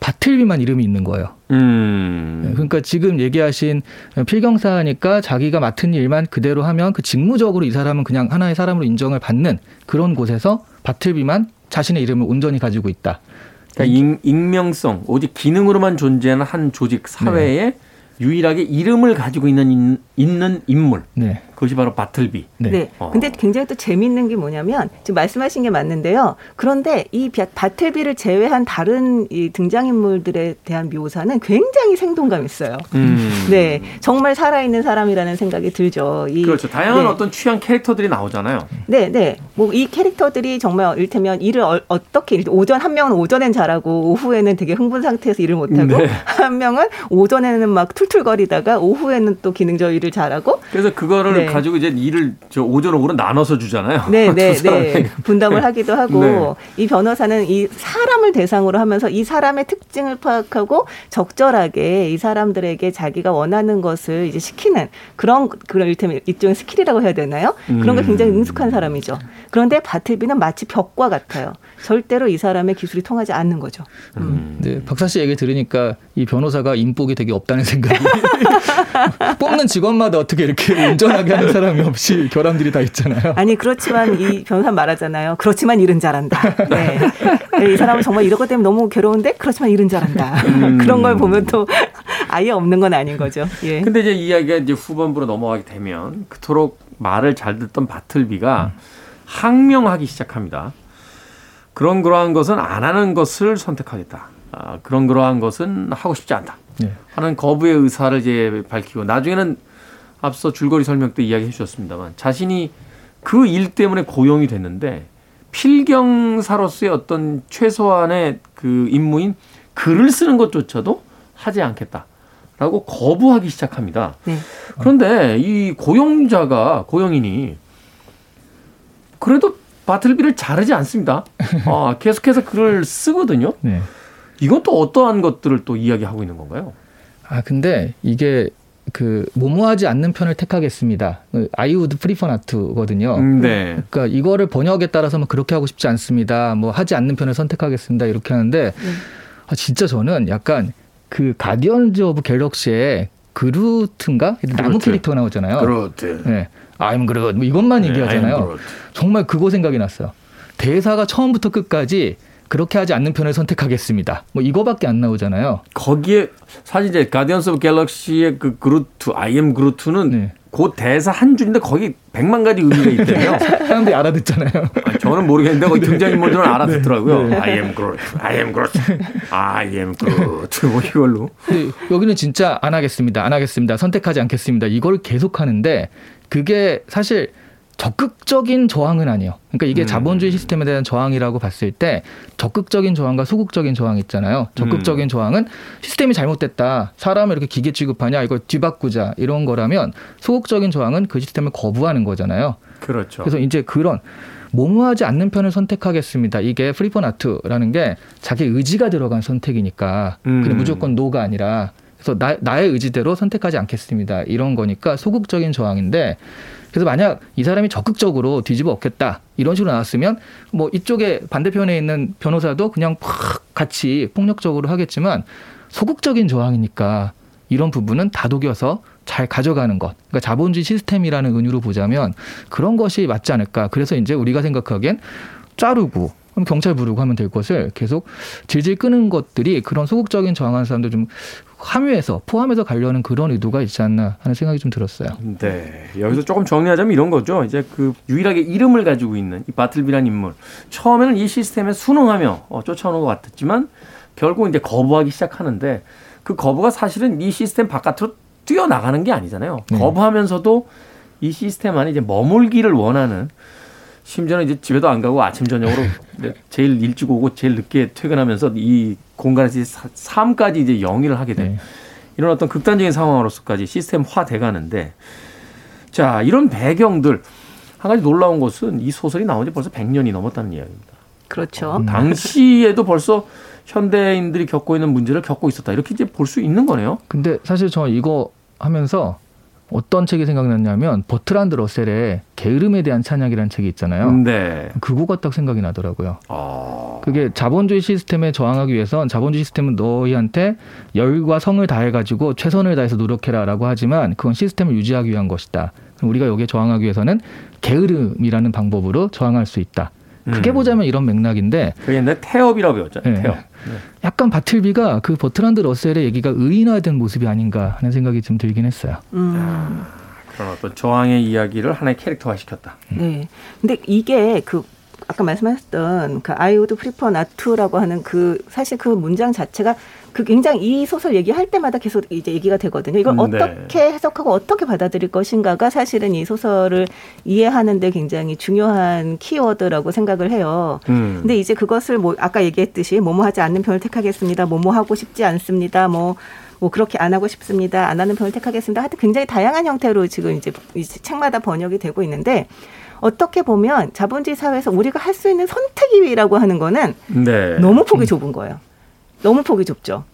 바틀비만 0.00 0.62
이름이 0.62 0.82
있는 0.82 1.04
거예요. 1.04 1.34
음. 1.50 2.52
그러니까 2.54 2.80
지금 2.80 3.20
얘기하신 3.20 3.82
필경사니까 4.26 5.20
자기가 5.20 5.60
맡은 5.60 5.92
일만 5.92 6.26
그대로 6.30 6.62
하면 6.62 6.92
그 6.94 7.02
직무적으로 7.02 7.66
이 7.66 7.70
사람은 7.70 8.04
그냥 8.04 8.28
하나의 8.30 8.54
사람으로 8.54 8.84
인정을 8.86 9.18
받는 9.18 9.58
그런 9.86 10.14
곳에서 10.14 10.64
바틀비만 10.84 11.50
자신의 11.68 12.02
이름을 12.02 12.26
온전히 12.28 12.58
가지고 12.58 12.88
있다. 12.88 13.20
그러니까 13.74 13.84
익, 13.84 14.20
익명성, 14.22 15.04
오직 15.06 15.34
기능으로만 15.34 15.96
존재하는 15.96 16.44
한 16.44 16.72
조직 16.72 17.06
사회에 17.08 17.74
유일하게 18.20 18.62
이름을 18.62 19.14
가지고 19.14 19.48
있는 19.48 19.70
인- 19.70 19.98
있는 20.16 20.60
인물. 20.66 21.02
네. 21.14 21.40
그것이 21.60 21.74
바로 21.74 21.92
바틀비. 21.92 22.46
네. 22.56 22.70
네. 22.70 22.90
어. 22.98 23.10
근데 23.12 23.30
굉장히 23.30 23.66
또 23.66 23.74
재밌는 23.74 24.28
게 24.28 24.36
뭐냐면 24.36 24.88
지금 25.04 25.16
말씀하신 25.16 25.64
게 25.64 25.68
맞는데요. 25.68 26.36
그런데 26.56 27.04
이 27.12 27.28
바- 27.28 27.44
바틀비를 27.54 28.14
제외한 28.14 28.64
다른 28.64 29.26
이 29.28 29.50
등장인물들에 29.50 30.54
대한 30.64 30.88
묘사는 30.88 31.38
굉장히 31.40 31.96
생동감 31.98 32.46
있어요. 32.46 32.78
음. 32.94 33.28
네. 33.50 33.82
정말 34.00 34.34
살아있는 34.34 34.80
사람이라는 34.82 35.36
생각이 35.36 35.70
들죠. 35.74 36.28
이, 36.30 36.44
그렇죠. 36.44 36.66
다양한 36.66 37.04
네. 37.04 37.10
어떤 37.10 37.30
취향 37.30 37.60
캐릭터들이 37.60 38.08
나오잖아요. 38.08 38.60
네, 38.86 39.10
네. 39.12 39.36
뭐 39.54 39.70
이 39.74 39.86
캐릭터들이 39.86 40.58
정말 40.58 40.96
이를테면 40.96 41.42
일을 41.42 41.60
어, 41.60 41.78
어떻게 41.88 42.36
일- 42.36 42.44
오전 42.48 42.80
한 42.80 42.94
명은 42.94 43.12
오전엔 43.12 43.52
잘하고 43.52 44.12
오후에는 44.12 44.56
되게 44.56 44.72
흥분 44.72 45.02
상태에서 45.02 45.42
일을 45.42 45.56
못하고 45.56 45.98
네. 45.98 46.06
한 46.24 46.56
명은 46.56 46.88
오전에는 47.10 47.68
막 47.68 47.94
툴툴거리다가 47.94 48.78
오후에는 48.78 49.36
또 49.42 49.52
기능적 49.52 49.92
일을 49.94 50.10
잘하고 50.10 50.60
그래서 50.72 50.92
그거를 50.94 51.34
네. 51.34 51.49
가지고 51.52 51.76
이제 51.76 51.88
일을 51.88 52.34
저 52.48 52.62
오전 52.62 52.94
오후로 52.94 53.14
나눠서 53.14 53.58
주잖아요. 53.58 54.04
네, 54.10 54.32
네. 54.34 54.54
네. 54.54 55.10
분담을 55.24 55.64
하기도 55.64 55.94
하고 55.94 56.20
네. 56.20 56.82
이 56.84 56.86
변호사는 56.86 57.48
이 57.48 57.66
사람을 57.70 58.32
대상으로 58.32 58.78
하면서 58.78 59.08
이 59.08 59.24
사람의 59.24 59.66
특징을 59.66 60.16
파악하고 60.16 60.86
적절하게 61.10 62.10
이 62.10 62.18
사람들에게 62.18 62.90
자기가 62.90 63.32
원하는 63.32 63.80
것을 63.80 64.26
이제 64.26 64.38
시키는 64.38 64.88
그런 65.16 65.48
그런 65.48 65.88
일테면 65.88 66.20
일종의 66.26 66.54
스킬이라고 66.54 67.02
해야 67.02 67.12
되나요? 67.12 67.54
그런 67.66 67.96
게 67.96 68.02
음. 68.02 68.06
굉장히 68.06 68.32
능숙한 68.32 68.70
사람이죠. 68.70 69.18
그런데 69.50 69.80
바틀비는 69.80 70.38
마치 70.38 70.64
벽과 70.64 71.08
같아요. 71.08 71.52
절대로 71.84 72.28
이 72.28 72.38
사람의 72.38 72.74
기술이 72.74 73.02
통하지 73.02 73.32
않는 73.32 73.60
거죠. 73.60 73.84
음. 74.16 74.58
네, 74.60 74.82
박사 74.84 75.08
씨 75.08 75.20
얘기 75.20 75.36
들으니까 75.36 75.96
이 76.14 76.24
변호사가 76.26 76.74
인복이 76.74 77.14
되게 77.14 77.32
없다는 77.32 77.64
생각이 77.64 77.98
뽑는 79.38 79.66
직원마다 79.66 80.18
어떻게 80.18 80.44
이렇게 80.44 80.88
온전하게 80.88 81.34
하는 81.40 81.52
사람이 81.52 81.80
없이 81.82 82.28
결함들이 82.30 82.70
다 82.70 82.80
있잖아요. 82.80 83.34
아니 83.36 83.56
그렇지만 83.56 84.20
이 84.20 84.44
변호사 84.44 84.70
말하잖아요. 84.70 85.36
그렇지만 85.38 85.80
일은 85.80 85.98
잘한다. 86.00 86.66
네. 86.68 86.98
네, 87.58 87.72
이 87.72 87.76
사람은 87.76 88.02
정말 88.02 88.24
이런 88.24 88.38
것 88.38 88.48
때문에 88.48 88.62
너무 88.62 88.88
괴로운데 88.88 89.34
그렇지만 89.38 89.70
일은 89.70 89.88
잘한다. 89.88 90.34
음. 90.46 90.78
그런 90.78 91.02
걸 91.02 91.16
보면 91.16 91.46
또 91.46 91.66
아예 92.28 92.50
없는 92.50 92.80
건 92.80 92.94
아닌 92.94 93.16
거죠. 93.16 93.46
예. 93.64 93.80
근데 93.80 94.00
이제 94.00 94.12
이야기가 94.12 94.56
이제 94.56 94.72
후반부로 94.72 95.26
넘어가게 95.26 95.64
되면 95.64 96.26
그토록 96.28 96.78
말을 96.98 97.34
잘 97.34 97.58
듣던 97.58 97.86
바틀비가 97.86 98.72
항명하기 99.26 100.06
시작합니다. 100.06 100.72
그런 101.74 102.02
그러한 102.02 102.32
것은 102.32 102.58
안 102.58 102.84
하는 102.84 103.14
것을 103.14 103.56
선택하겠다. 103.56 104.28
아, 104.52 104.78
그런 104.82 105.06
그러한 105.06 105.40
것은 105.40 105.90
하고 105.92 106.14
싶지 106.14 106.34
않다. 106.34 106.56
네. 106.78 106.92
하는 107.14 107.36
거부의 107.36 107.74
의사를 107.74 108.18
이제 108.18 108.62
밝히고 108.68 109.04
나중에는 109.04 109.56
앞서 110.20 110.52
줄거리 110.52 110.84
설명 110.84 111.14
때 111.14 111.22
이야기해 111.22 111.50
주셨습니다만 111.50 112.14
자신이 112.16 112.70
그 113.22 113.46
일 113.46 113.70
때문에 113.70 114.02
고용이 114.02 114.46
됐는데 114.46 115.06
필경사로서의 115.50 116.90
어떤 116.92 117.42
최소한의 117.50 118.40
그 118.54 118.88
임무인 118.90 119.34
글을 119.74 120.10
쓰는 120.10 120.36
것조차도 120.36 121.02
하지 121.34 121.60
않겠다라고 121.62 122.84
거부하기 122.86 123.48
시작합니다. 123.48 124.14
네. 124.24 124.36
그런데 124.78 125.38
이 125.38 125.72
고용자가 125.72 126.84
고용인이 126.86 127.56
그래도 129.18 129.56
바틀비를 129.86 130.36
자르지 130.36 130.72
않습니다. 130.74 131.24
아, 131.66 131.96
계속해서 131.98 132.44
글을 132.44 132.84
쓰거든요. 132.84 133.54
네. 133.60 133.80
이건 134.40 134.62
또 134.62 134.78
어떠한 134.80 135.20
것들을 135.20 135.64
또 135.64 135.76
이야기하고 135.76 136.22
있는 136.22 136.36
건가요? 136.36 136.72
아 137.28 137.42
근데 137.42 137.94
이게 138.02 138.48
그 138.92 139.26
모모하지 139.34 139.86
않는 139.86 140.12
편을 140.12 140.34
택하겠습니다. 140.34 141.20
I 141.52 141.74
would 141.74 141.96
prefer 141.98 142.32
not 142.32 142.46
to거든요. 142.46 143.16
음, 143.16 143.40
네. 143.40 143.82
그러니까 143.90 144.06
이거를 144.06 144.46
번역에 144.46 144.88
따라서는 144.88 145.26
그렇게 145.26 145.54
하고 145.54 145.66
싶지 145.66 145.88
않습니다. 145.88 146.54
뭐 146.54 146.70
하지 146.70 146.94
않는 146.94 147.16
편을 147.16 147.34
선택하겠습니다. 147.34 148.06
이렇게 148.06 148.34
하는데 148.34 148.72
아, 149.46 149.54
진짜 149.54 149.86
저는 149.86 150.28
약간 150.28 150.72
그 151.08 151.34
가디언즈 151.36 152.02
오브 152.02 152.22
갤럭시의 152.22 153.08
그루트인가 153.32 154.36
나무 154.56 154.68
그루트. 154.70 154.84
캐릭터 154.86 155.14
나오잖아요. 155.14 155.58
그렇대. 155.58 156.18
네. 156.24 156.48
I'm 156.78 157.06
Groot 157.06 157.36
뭐 157.36 157.44
이것만 157.44 157.84
얘기하잖아요. 157.84 158.56
정말 158.92 159.26
그거 159.26 159.50
생각이 159.50 159.78
났어요. 159.78 160.12
대사가 160.56 161.06
처음부터 161.06 161.50
끝까지 161.50 162.16
그렇게 162.50 162.78
하지 162.78 162.92
않는 162.94 163.12
편을 163.12 163.32
선택하겠습니다. 163.32 164.24
뭐 164.32 164.42
이거밖에 164.42 164.88
안 164.88 165.00
나오잖아요. 165.00 165.60
거기에 165.72 166.30
사실 166.64 166.90
이제 166.90 167.08
가디언스 167.08 167.50
오브 167.50 167.58
갤럭시의 167.60 168.40
그 168.40 168.58
그루트, 168.58 169.10
I 169.14 169.34
am 169.34 169.54
Groot는 169.54 170.10
네. 170.10 170.32
그 170.50 170.72
대사 170.74 171.12
한 171.12 171.36
줄인데 171.36 171.60
거기 171.60 171.94
백만 172.12 172.42
가지 172.42 172.60
의미가 172.62 172.90
있대요. 172.90 173.38
사람들이 173.38 173.94
알아듣잖아요. 173.94 174.68
아, 174.84 174.98
저는 174.98 175.28
모르겠는데 175.28 175.68
거기 175.68 175.80
등장인물들은 175.80 176.44
알아듣더라고요. 176.44 177.28
네. 177.28 177.36
I 177.36 177.50
am 177.52 177.72
Groot, 177.72 178.00
I 178.18 178.36
am 178.38 178.52
Groot, 178.52 178.80
I 179.30 179.68
am 179.68 179.94
Groot 179.94 180.66
뭐 180.66 180.80
이걸로. 180.82 181.30
여기는 181.88 182.16
진짜 182.16 182.58
안 182.62 182.74
하겠습니다. 182.74 183.24
안 183.24 183.32
하겠습니다. 183.32 183.76
선택하지 183.76 184.20
않겠습니다. 184.22 184.66
이걸 184.66 184.98
계속 184.98 185.40
하는데 185.40 185.88
그게 186.28 186.82
사실 186.88 187.30
적극적인 187.80 188.68
저항은 188.68 189.08
아니에요. 189.08 189.36
그러니까 189.48 189.64
이게 189.64 189.84
음. 189.84 189.86
자본주의 189.86 190.30
시스템에 190.30 190.66
대한 190.66 190.84
저항이라고 190.84 191.38
봤을 191.38 191.72
때 191.72 192.02
적극적인 192.36 192.94
저항과 192.94 193.24
소극적인 193.24 193.72
저항 193.72 193.96
있잖아요. 193.96 194.48
적극적인 194.54 195.08
저항은 195.08 195.46
시스템이 195.80 196.12
잘못됐다. 196.12 196.92
사람을 196.98 197.38
이렇게 197.38 197.46
기계 197.46 197.72
취급하냐. 197.72 198.22
이걸 198.22 198.40
뒤바꾸자. 198.40 199.14
이런 199.16 199.46
거라면 199.46 199.94
소극적인 200.20 200.70
저항은 200.70 201.06
그 201.06 201.20
시스템을 201.20 201.52
거부하는 201.54 202.04
거잖아요. 202.04 202.56
그렇죠. 202.80 203.22
그래서 203.22 203.38
이제 203.38 203.62
그런 203.62 204.00
모모하지 204.52 205.06
않는 205.06 205.30
편을 205.30 205.50
선택하겠습니다. 205.50 206.40
이게 206.40 206.72
prefer 206.72 207.07
not 207.07 207.25
to라는 207.25 207.72
게 207.72 207.96
자기 208.20 208.44
의지가 208.44 208.90
들어간 208.90 209.22
선택이니까 209.22 210.18
음. 210.26 210.42
그냥 210.42 210.58
무조건 210.58 210.94
no가 210.94 211.22
아니라 211.22 211.72
그래서 211.96 212.18
나, 212.18 212.36
나의 212.40 212.68
의지대로 212.68 213.14
선택하지 213.14 213.56
않겠습니다. 213.56 214.24
이런 214.24 214.54
거니까 214.54 214.96
소극적인 214.96 215.52
저항인데 215.52 216.18
그래서 216.70 216.84
만약 216.84 217.20
이 217.36 217.44
사람이 217.44 217.68
적극적으로 217.68 218.42
뒤집어 218.42 218.70
엎겠다 218.70 219.20
이런 219.36 219.54
식으로 219.54 219.72
나왔으면 219.72 220.18
뭐 220.52 220.70
이쪽에 220.72 221.20
반대편에 221.30 221.76
있는 221.76 222.14
변호사도 222.18 222.70
그냥 222.70 222.96
팍 223.00 223.54
같이 223.54 224.08
폭력적으로 224.14 224.68
하겠지만 224.68 225.24
소극적인 225.68 226.28
저항이니까 226.28 227.12
이런 227.48 227.70
부분은 227.70 228.10
다독여서 228.10 228.82
잘 229.04 229.26
가져가는 229.26 229.78
것. 229.78 229.94
그러니까 230.08 230.20
자본주의 230.20 230.62
시스템이라는 230.62 231.36
은유로 231.36 231.60
보자면 231.60 232.14
그런 232.48 232.76
것이 232.76 233.06
맞지 233.06 233.32
않을까. 233.32 233.68
그래서 233.68 233.96
이제 233.96 234.14
우리가 234.14 234.40
생각하기엔 234.40 235.00
자르고 235.56 236.12
그럼 236.32 236.44
경찰 236.44 236.74
부르고 236.74 237.00
하면 237.00 237.16
될 237.16 237.28
것을 237.28 237.70
계속 237.74 238.06
질질 238.46 238.76
끄는 238.76 239.10
것들이 239.10 239.60
그런 239.62 239.86
소극적인 239.86 240.34
저항하는 240.34 240.64
사람들 240.64 240.90
좀 240.90 241.06
함유해서 241.60 242.22
포함해서 242.26 242.64
가려는 242.64 243.02
그런 243.02 243.30
의도가 243.30 243.60
있지 243.62 243.82
않나 243.82 244.16
하는 244.20 244.34
생각이 244.34 244.58
좀 244.58 244.70
들었어요. 244.70 245.10
네. 245.38 245.84
여기서 245.98 246.22
조금 246.22 246.44
정리하자면 246.44 246.92
이런 246.92 247.10
거죠. 247.10 247.44
이제 247.44 247.64
그 247.76 247.92
유일하게 248.08 248.40
이름을 248.40 248.84
가지고 248.84 249.16
있는 249.16 249.44
이 249.48 249.52
바틀비란 249.52 250.06
인물. 250.06 250.34
처음에는 250.70 251.16
이 251.16 251.28
시스템에 251.28 251.72
순응하며 251.72 252.46
어, 252.48 252.62
쫓아오는 252.62 253.00
것 253.00 253.06
같았지만 253.06 253.68
결국 254.16 254.48
이제 254.48 254.58
거부하기 254.58 255.10
시작하는데 255.10 255.82
그 256.22 256.34
거부가 256.34 256.70
사실은 256.70 257.20
이 257.20 257.30
시스템 257.30 257.68
바깥으로 257.68 258.14
뛰어나가는 258.44 259.04
게 259.04 259.12
아니잖아요. 259.12 259.58
네. 259.70 259.78
거부하면서도 259.78 260.66
이 261.20 261.32
시스템 261.32 261.76
안에 261.76 261.90
이제 261.90 262.00
머물기를 262.00 262.72
원하는 262.72 263.28
심지어는 264.04 264.44
이제 264.46 264.58
집에도 264.60 264.88
안 264.88 265.00
가고 265.00 265.22
아침 265.22 265.46
저녁으로 265.46 265.82
이제 266.18 266.34
제일 266.50 266.82
일찍 266.82 267.10
오고 267.10 267.34
제일 267.34 267.54
늦게 267.54 267.90
퇴근하면서 267.94 268.52
이 268.56 268.96
공간에서 269.16 269.60
이제 269.60 269.64
사- 269.64 269.88
삶까지 269.94 270.60
이제 270.60 270.80
영위를 270.80 271.18
하게 271.18 271.34
된 271.34 271.52
네. 271.52 271.58
이런 272.16 272.30
어떤 272.32 272.48
극단적인 272.48 272.92
상황으로서까지 272.92 273.66
시스템화 273.66 274.24
돼가는데 274.26 274.92
자 275.90 276.22
이런 276.22 276.48
배경들 276.48 277.22
한 277.78 277.88
가지 277.90 278.02
놀라운 278.02 278.40
것은 278.40 278.80
이 278.80 278.90
소설이 278.90 279.24
나온 279.24 279.44
지 279.46 279.52
벌써 279.52 279.70
100년이 279.70 280.12
넘었다는 280.12 280.52
이야기입니다. 280.52 280.86
그렇죠. 281.28 281.82
당시에도 281.86 282.84
벌써 282.84 283.26
현대인들이 283.66 284.46
겪고 284.46 284.74
있는 284.76 284.90
문제를 284.92 285.22
겪고 285.22 285.48
있었다 285.48 285.72
이렇게 285.72 285.94
이제 285.94 286.04
볼 286.04 286.26
수 286.26 286.40
있는 286.40 286.66
거네요. 286.66 286.98
근데 287.08 287.38
사실 287.44 287.70
저 287.70 287.86
이거 287.86 288.30
하면서 288.58 289.18
어떤 289.70 290.06
책이 290.06 290.26
생각났냐면 290.26 291.04
버트란드 291.06 291.54
러셀의 291.54 292.20
게으름에 292.36 292.82
대한 292.82 293.02
찬양이라는 293.02 293.48
책이 293.50 293.68
있잖아요. 293.68 294.10
네. 294.10 294.68
그거가 294.80 295.16
딱 295.20 295.32
생각이 295.32 295.60
나더라고요. 295.60 296.18
아, 296.28 297.00
그게 297.02 297.30
자본주의 297.32 297.80
시스템에 297.80 298.32
저항하기 298.32 298.72
위해선 298.72 299.08
자본주의 299.08 299.44
시스템은 299.44 299.76
너희한테 299.76 300.56
열과 300.94 301.38
성을 301.38 301.64
다해가지고 301.66 302.34
최선을 302.34 302.76
다해서 302.76 302.96
노력해라라고 302.96 303.66
하지만 303.66 304.14
그건 304.14 304.34
시스템을 304.34 304.74
유지하기 304.74 305.10
위한 305.10 305.28
것이다. 305.28 305.72
우리가 306.02 306.26
여기에 306.26 306.46
저항하기 306.46 306.82
위해서는 306.82 307.20
게으름이라는 307.60 308.52
방법으로 308.52 309.08
저항할 309.08 309.46
수 309.46 309.60
있다. 309.60 309.90
크게 310.24 310.50
음. 310.50 310.54
보자면 310.54 310.86
이런 310.86 311.06
맥락인데 311.06 311.74
그게 311.80 311.96
옛날에 311.96 312.18
태업이라고 312.20 312.74
배웠잖아요. 312.74 313.14
네. 313.14 313.22
태업. 313.22 313.36
약간 314.04 314.30
바틀비가 314.30 315.00
그 315.00 315.16
버트란드 315.16 315.60
러셀의 315.60 316.04
얘기가 316.04 316.32
의인화된 316.34 316.94
모습이 316.96 317.26
아닌가 317.26 317.76
하는 317.78 317.92
생각이 317.92 318.22
좀 318.22 318.38
들긴 318.38 318.64
했어요. 318.64 318.96
음. 319.12 319.84
그런 320.28 320.52
어떤 320.52 320.74
저항의 320.74 321.24
이야기를 321.24 321.72
하나의 321.72 321.96
캐릭터화 321.96 322.36
시켰다. 322.36 322.76
네. 322.88 323.28
근데 323.60 323.76
이게 323.86 324.40
그 324.40 324.62
아까 325.10 325.24
말씀하셨던 325.24 326.22
그 326.22 326.32
I 326.32 326.39
would 326.39 326.76
prefer 326.76 327.10
not 327.10 327.33
to라고 327.33 327.78
하는 327.78 328.04
그 328.04 328.38
사실 328.48 328.78
그 328.78 328.88
문장 328.88 329.32
자체가 329.32 329.74
그 330.12 330.22
굉장히 330.22 330.82
이 330.82 330.86
소설 330.86 331.16
얘기할 331.16 331.48
때마다 331.50 331.78
계속 331.78 332.04
이제 332.10 332.32
얘기가 332.32 332.56
되거든요. 332.58 333.00
이걸 333.00 333.18
음, 333.18 333.30
네. 333.30 333.42
어떻게 333.42 333.80
해석하고 333.92 334.30
어떻게 334.30 334.66
받아들일 334.66 335.10
것인가가 335.10 335.68
사실은 335.68 336.14
이 336.14 336.24
소설을 336.24 336.86
이해하는데 337.24 337.90
굉장히 337.90 338.36
중요한 338.36 339.18
키워드라고 339.18 339.90
생각을 339.90 340.30
해요. 340.30 340.78
음. 340.88 341.18
근데 341.22 341.36
이제 341.36 341.54
그것을 341.54 341.98
뭐 341.98 342.14
아까 342.18 342.44
얘기했듯이 342.44 343.00
뭐뭐 343.00 343.24
하지 343.24 343.40
않는 343.40 343.62
편을 343.62 343.80
택하겠습니다. 343.80 344.46
뭐뭐 344.46 344.72
하고 344.72 344.94
싶지 344.94 345.24
않습니다. 345.24 345.88
뭐뭐 345.88 346.70
그렇게 346.70 346.98
안 346.98 347.14
하고 347.14 347.26
싶습니다. 347.26 347.88
안 347.88 347.98
하는 347.98 348.14
편을 348.14 348.30
택하겠습니다. 348.30 348.80
하여튼 348.80 348.96
굉장히 349.00 349.26
다양한 349.26 349.66
형태로 349.66 350.06
지금 350.06 350.36
이제 350.36 350.52
이 350.74 350.84
책마다 350.84 351.40
번역이 351.40 351.78
되고 351.78 352.00
있는데 352.04 352.46
어떻게 353.00 353.42
보면 353.42 353.92
자본주의 353.92 354.36
사회에서 354.36 354.70
우리가 354.70 354.98
할 354.98 355.14
수 355.14 355.28
있는 355.28 355.46
선택이라고 355.46 356.38
하는 356.38 356.58
거는 356.58 356.94
네. 357.08 357.58
너무 357.58 357.84
폭이 357.84 358.06
좁은 358.06 358.32
거예요. 358.32 358.58
너무 359.22 359.42
폭이 359.42 359.64
좁죠. 359.64 360.04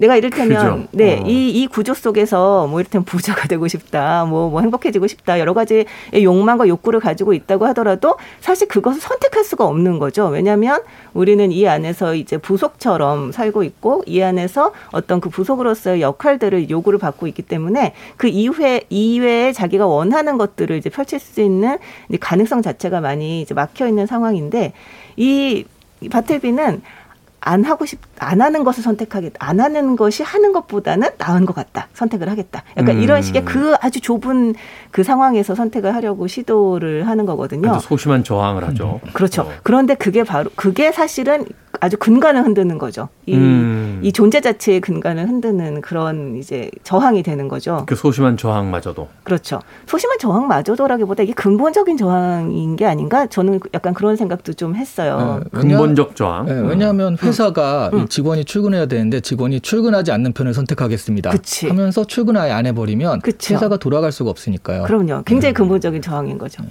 내가 0.00 0.16
이를테면 0.16 0.86
그죠. 0.86 0.88
네, 0.92 1.20
어. 1.20 1.26
이, 1.26 1.50
이 1.50 1.66
구조 1.66 1.92
속에서 1.92 2.66
뭐 2.66 2.80
이를테면 2.80 3.04
부자가 3.04 3.46
되고 3.46 3.68
싶다, 3.68 4.24
뭐, 4.24 4.48
뭐 4.48 4.62
행복해지고 4.62 5.06
싶다, 5.06 5.38
여러 5.38 5.52
가지의 5.52 5.84
욕망과 6.14 6.68
욕구를 6.68 7.00
가지고 7.00 7.34
있다고 7.34 7.66
하더라도 7.66 8.16
사실 8.40 8.66
그것을 8.66 8.98
선택할 8.98 9.44
수가 9.44 9.66
없는 9.66 9.98
거죠. 9.98 10.26
왜냐하면 10.28 10.80
우리는 11.12 11.52
이 11.52 11.68
안에서 11.68 12.14
이제 12.14 12.38
부속처럼 12.38 13.32
살고 13.32 13.62
있고 13.62 14.02
이 14.06 14.22
안에서 14.22 14.72
어떤 14.90 15.20
그 15.20 15.28
부속으로서의 15.28 16.00
역할들을 16.00 16.70
요구를 16.70 16.98
받고 16.98 17.26
있기 17.26 17.42
때문에 17.42 17.92
그 18.16 18.26
이외 18.26 18.80
이외에 18.88 19.52
자기가 19.52 19.86
원하는 19.86 20.38
것들을 20.38 20.78
이제 20.78 20.88
펼칠 20.88 21.20
수 21.20 21.42
있는 21.42 21.76
가능성 22.20 22.62
자체가 22.62 23.02
많이 23.02 23.42
이제 23.42 23.52
막혀 23.52 23.86
있는 23.86 24.06
상황인데 24.06 24.72
이이 25.16 25.64
바틀비는 26.10 26.80
안 27.40 27.64
하고 27.64 27.86
싶, 27.86 27.98
안 28.18 28.40
하는 28.42 28.64
것을 28.64 28.82
선택하겠다. 28.82 29.36
안 29.40 29.60
하는 29.60 29.96
것이 29.96 30.22
하는 30.22 30.52
것보다는 30.52 31.10
나은 31.18 31.46
것 31.46 31.54
같다. 31.54 31.88
선택을 31.94 32.28
하겠다. 32.28 32.62
약간 32.76 32.96
음. 32.96 33.02
이런 33.02 33.22
식의 33.22 33.44
그 33.44 33.74
아주 33.80 34.00
좁은 34.00 34.54
그 34.90 35.02
상황에서 35.02 35.54
선택을 35.54 35.94
하려고 35.94 36.26
시도를 36.26 37.06
하는 37.06 37.26
거거든요. 37.26 37.78
소심한 37.78 38.24
저항을 38.24 38.66
하죠. 38.68 39.00
그렇죠. 39.14 39.42
어. 39.42 39.52
그런데 39.62 39.94
그게 39.94 40.22
바로 40.22 40.50
그게 40.54 40.92
사실은 40.92 41.46
아주 41.80 41.96
근간을 41.96 42.44
흔드는 42.44 42.76
거죠. 42.78 43.08
이, 43.26 43.34
음. 43.34 44.00
이 44.02 44.12
존재 44.12 44.40
자체의 44.40 44.80
근간을 44.80 45.26
흔드는 45.26 45.80
그런 45.80 46.36
이제 46.36 46.70
저항이 46.84 47.22
되는 47.22 47.48
거죠. 47.48 47.84
그 47.86 47.94
소심한 47.96 48.36
저항마저도. 48.36 49.08
그렇죠. 49.24 49.60
소심한 49.86 50.18
저항마저도라기보다 50.18 51.22
이게 51.22 51.32
근본적인 51.32 51.96
저항인 51.96 52.76
게 52.76 52.84
아닌가? 52.84 53.26
저는 53.26 53.60
약간 53.72 53.94
그런 53.94 54.16
생각도 54.16 54.52
좀 54.52 54.74
했어요. 54.76 55.40
네, 55.42 55.58
왜냐- 55.60 55.68
근본적 55.78 56.16
저항. 56.16 56.46
네, 56.46 56.52
왜냐하면 56.52 57.16
회사가 57.22 57.90
음. 57.94 58.00
이 58.00 58.08
직원이 58.08 58.44
출근해야 58.44 58.86
되는데 58.86 59.20
직원이 59.20 59.60
출근하지 59.60 60.12
않는 60.12 60.32
편을 60.34 60.52
선택하겠습니다. 60.52 61.30
그치. 61.30 61.66
하면서 61.68 62.04
출근 62.04 62.36
아예 62.36 62.50
안 62.52 62.66
해버리면 62.66 63.20
그쵸. 63.20 63.54
회사가 63.54 63.78
돌아갈 63.78 64.12
수가 64.12 64.28
없으니까요. 64.30 64.82
그럼요. 64.82 65.22
굉장히 65.24 65.54
근본적인 65.54 66.02
저항인 66.02 66.36
거죠. 66.36 66.62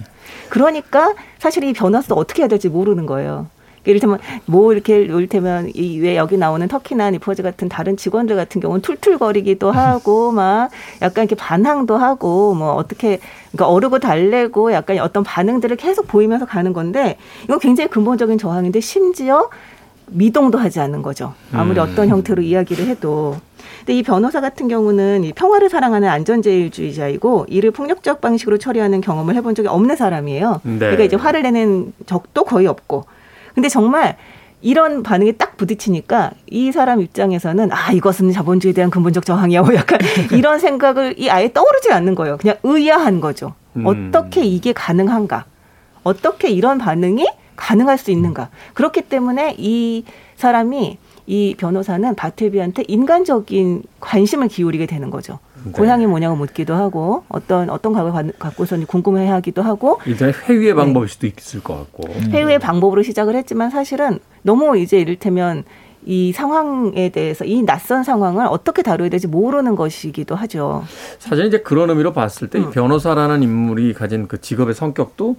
그러니까 0.50 1.14
사실 1.38 1.64
이 1.64 1.72
변호사도 1.72 2.14
어떻게 2.14 2.42
해야 2.42 2.48
될지 2.48 2.68
모르는 2.68 3.06
거예요. 3.06 3.48
이를테면 3.84 4.18
뭐 4.46 4.72
이렇게 4.72 5.00
이를테면 5.00 5.70
이 5.74 6.00
왜 6.00 6.16
여기 6.16 6.36
나오는 6.36 6.66
터키나 6.66 7.10
니퍼즈 7.10 7.42
같은 7.42 7.68
다른 7.68 7.96
직원들 7.96 8.34
같은 8.36 8.60
경우는 8.60 8.80
툴툴거리기도 8.82 9.70
하고 9.70 10.32
막 10.32 10.70
약간 11.02 11.24
이렇게 11.24 11.34
반항도 11.34 11.96
하고 11.96 12.54
뭐 12.54 12.72
어떻게 12.72 13.20
그러니까 13.52 13.68
어르고 13.68 13.98
달래고 13.98 14.72
약간 14.72 14.98
어떤 15.00 15.22
반응들을 15.24 15.76
계속 15.76 16.06
보이면서 16.06 16.46
가는 16.46 16.72
건데 16.72 17.16
이건 17.44 17.58
굉장히 17.58 17.90
근본적인 17.90 18.38
저항인데 18.38 18.80
심지어 18.80 19.50
미동도 20.06 20.58
하지 20.58 20.80
않는 20.80 21.02
거죠. 21.02 21.34
아무리 21.52 21.78
음. 21.78 21.84
어떤 21.84 22.08
형태로 22.08 22.42
이야기를 22.42 22.86
해도. 22.86 23.36
근데 23.80 23.94
이 23.94 24.02
변호사 24.02 24.40
같은 24.40 24.66
경우는 24.68 25.24
이 25.24 25.32
평화를 25.32 25.68
사랑하는 25.68 26.08
안전제일주의자이고 26.08 27.46
이를 27.48 27.70
폭력적 27.70 28.20
방식으로 28.20 28.58
처리하는 28.58 29.00
경험을 29.00 29.34
해본 29.36 29.54
적이 29.54 29.68
없는 29.68 29.96
사람이에요. 29.96 30.60
네. 30.64 30.78
그러니까 30.78 31.04
이제 31.04 31.16
화를 31.16 31.42
내는 31.42 31.92
적도 32.06 32.44
거의 32.44 32.66
없고. 32.66 33.04
근데 33.54 33.68
정말 33.68 34.16
이런 34.62 35.02
반응이 35.02 35.38
딱 35.38 35.56
부딪히니까 35.56 36.32
이 36.48 36.70
사람 36.72 37.00
입장에서는 37.00 37.72
아 37.72 37.92
이것은 37.92 38.30
자본주의에 38.32 38.74
대한 38.74 38.90
근본적 38.90 39.24
저항이야 39.24 39.62
뭐 39.62 39.74
약간 39.74 39.98
이런 40.32 40.58
생각을 40.58 41.14
이 41.18 41.30
아예 41.30 41.52
떠오르지 41.52 41.92
않는 41.92 42.14
거예요. 42.14 42.36
그냥 42.36 42.56
의아한 42.62 43.20
거죠. 43.20 43.54
음. 43.76 43.86
어떻게 43.86 44.44
이게 44.44 44.72
가능한가? 44.72 45.46
어떻게 46.02 46.50
이런 46.50 46.78
반응이 46.78 47.26
가능할 47.56 47.98
수 47.98 48.10
있는가? 48.10 48.48
그렇기 48.74 49.02
때문에 49.02 49.54
이 49.58 50.04
사람이 50.36 50.98
이 51.30 51.54
변호사는 51.56 52.16
바틀비한테 52.16 52.82
인간적인 52.88 53.84
관심을 54.00 54.48
기울이게 54.48 54.86
되는 54.86 55.10
거죠. 55.10 55.38
네. 55.64 55.70
고향이 55.70 56.08
뭐냐고 56.08 56.34
묻기도 56.34 56.74
하고 56.74 57.22
어떤 57.28 57.70
어떤 57.70 57.92
갖- 57.92 58.36
갖고서는 58.36 58.86
궁금해하기도 58.86 59.62
하고 59.62 60.00
일종의 60.06 60.34
회유의 60.48 60.74
방법일 60.74 61.08
수도 61.08 61.28
있을 61.28 61.62
것 61.62 61.76
같고. 61.76 62.08
회유의 62.32 62.58
방법으로 62.58 63.04
시작을 63.04 63.36
했지만 63.36 63.70
사실은 63.70 64.18
너무 64.42 64.76
이제 64.76 64.98
이를테면 64.98 65.62
이 66.06 66.32
상황에 66.32 67.10
대해서 67.10 67.44
이 67.44 67.62
낯선 67.62 68.02
상황을 68.02 68.46
어떻게 68.46 68.82
다뤄야 68.82 69.10
될지 69.10 69.26
모르는 69.26 69.76
것이기도 69.76 70.34
하죠. 70.34 70.84
사실 71.18 71.46
이제 71.46 71.60
그런 71.60 71.90
의미로 71.90 72.12
봤을 72.12 72.48
때이 72.48 72.64
음. 72.64 72.70
변호사라는 72.70 73.42
인물이 73.42 73.92
가진 73.92 74.26
그 74.26 74.40
직업의 74.40 74.74
성격도 74.74 75.36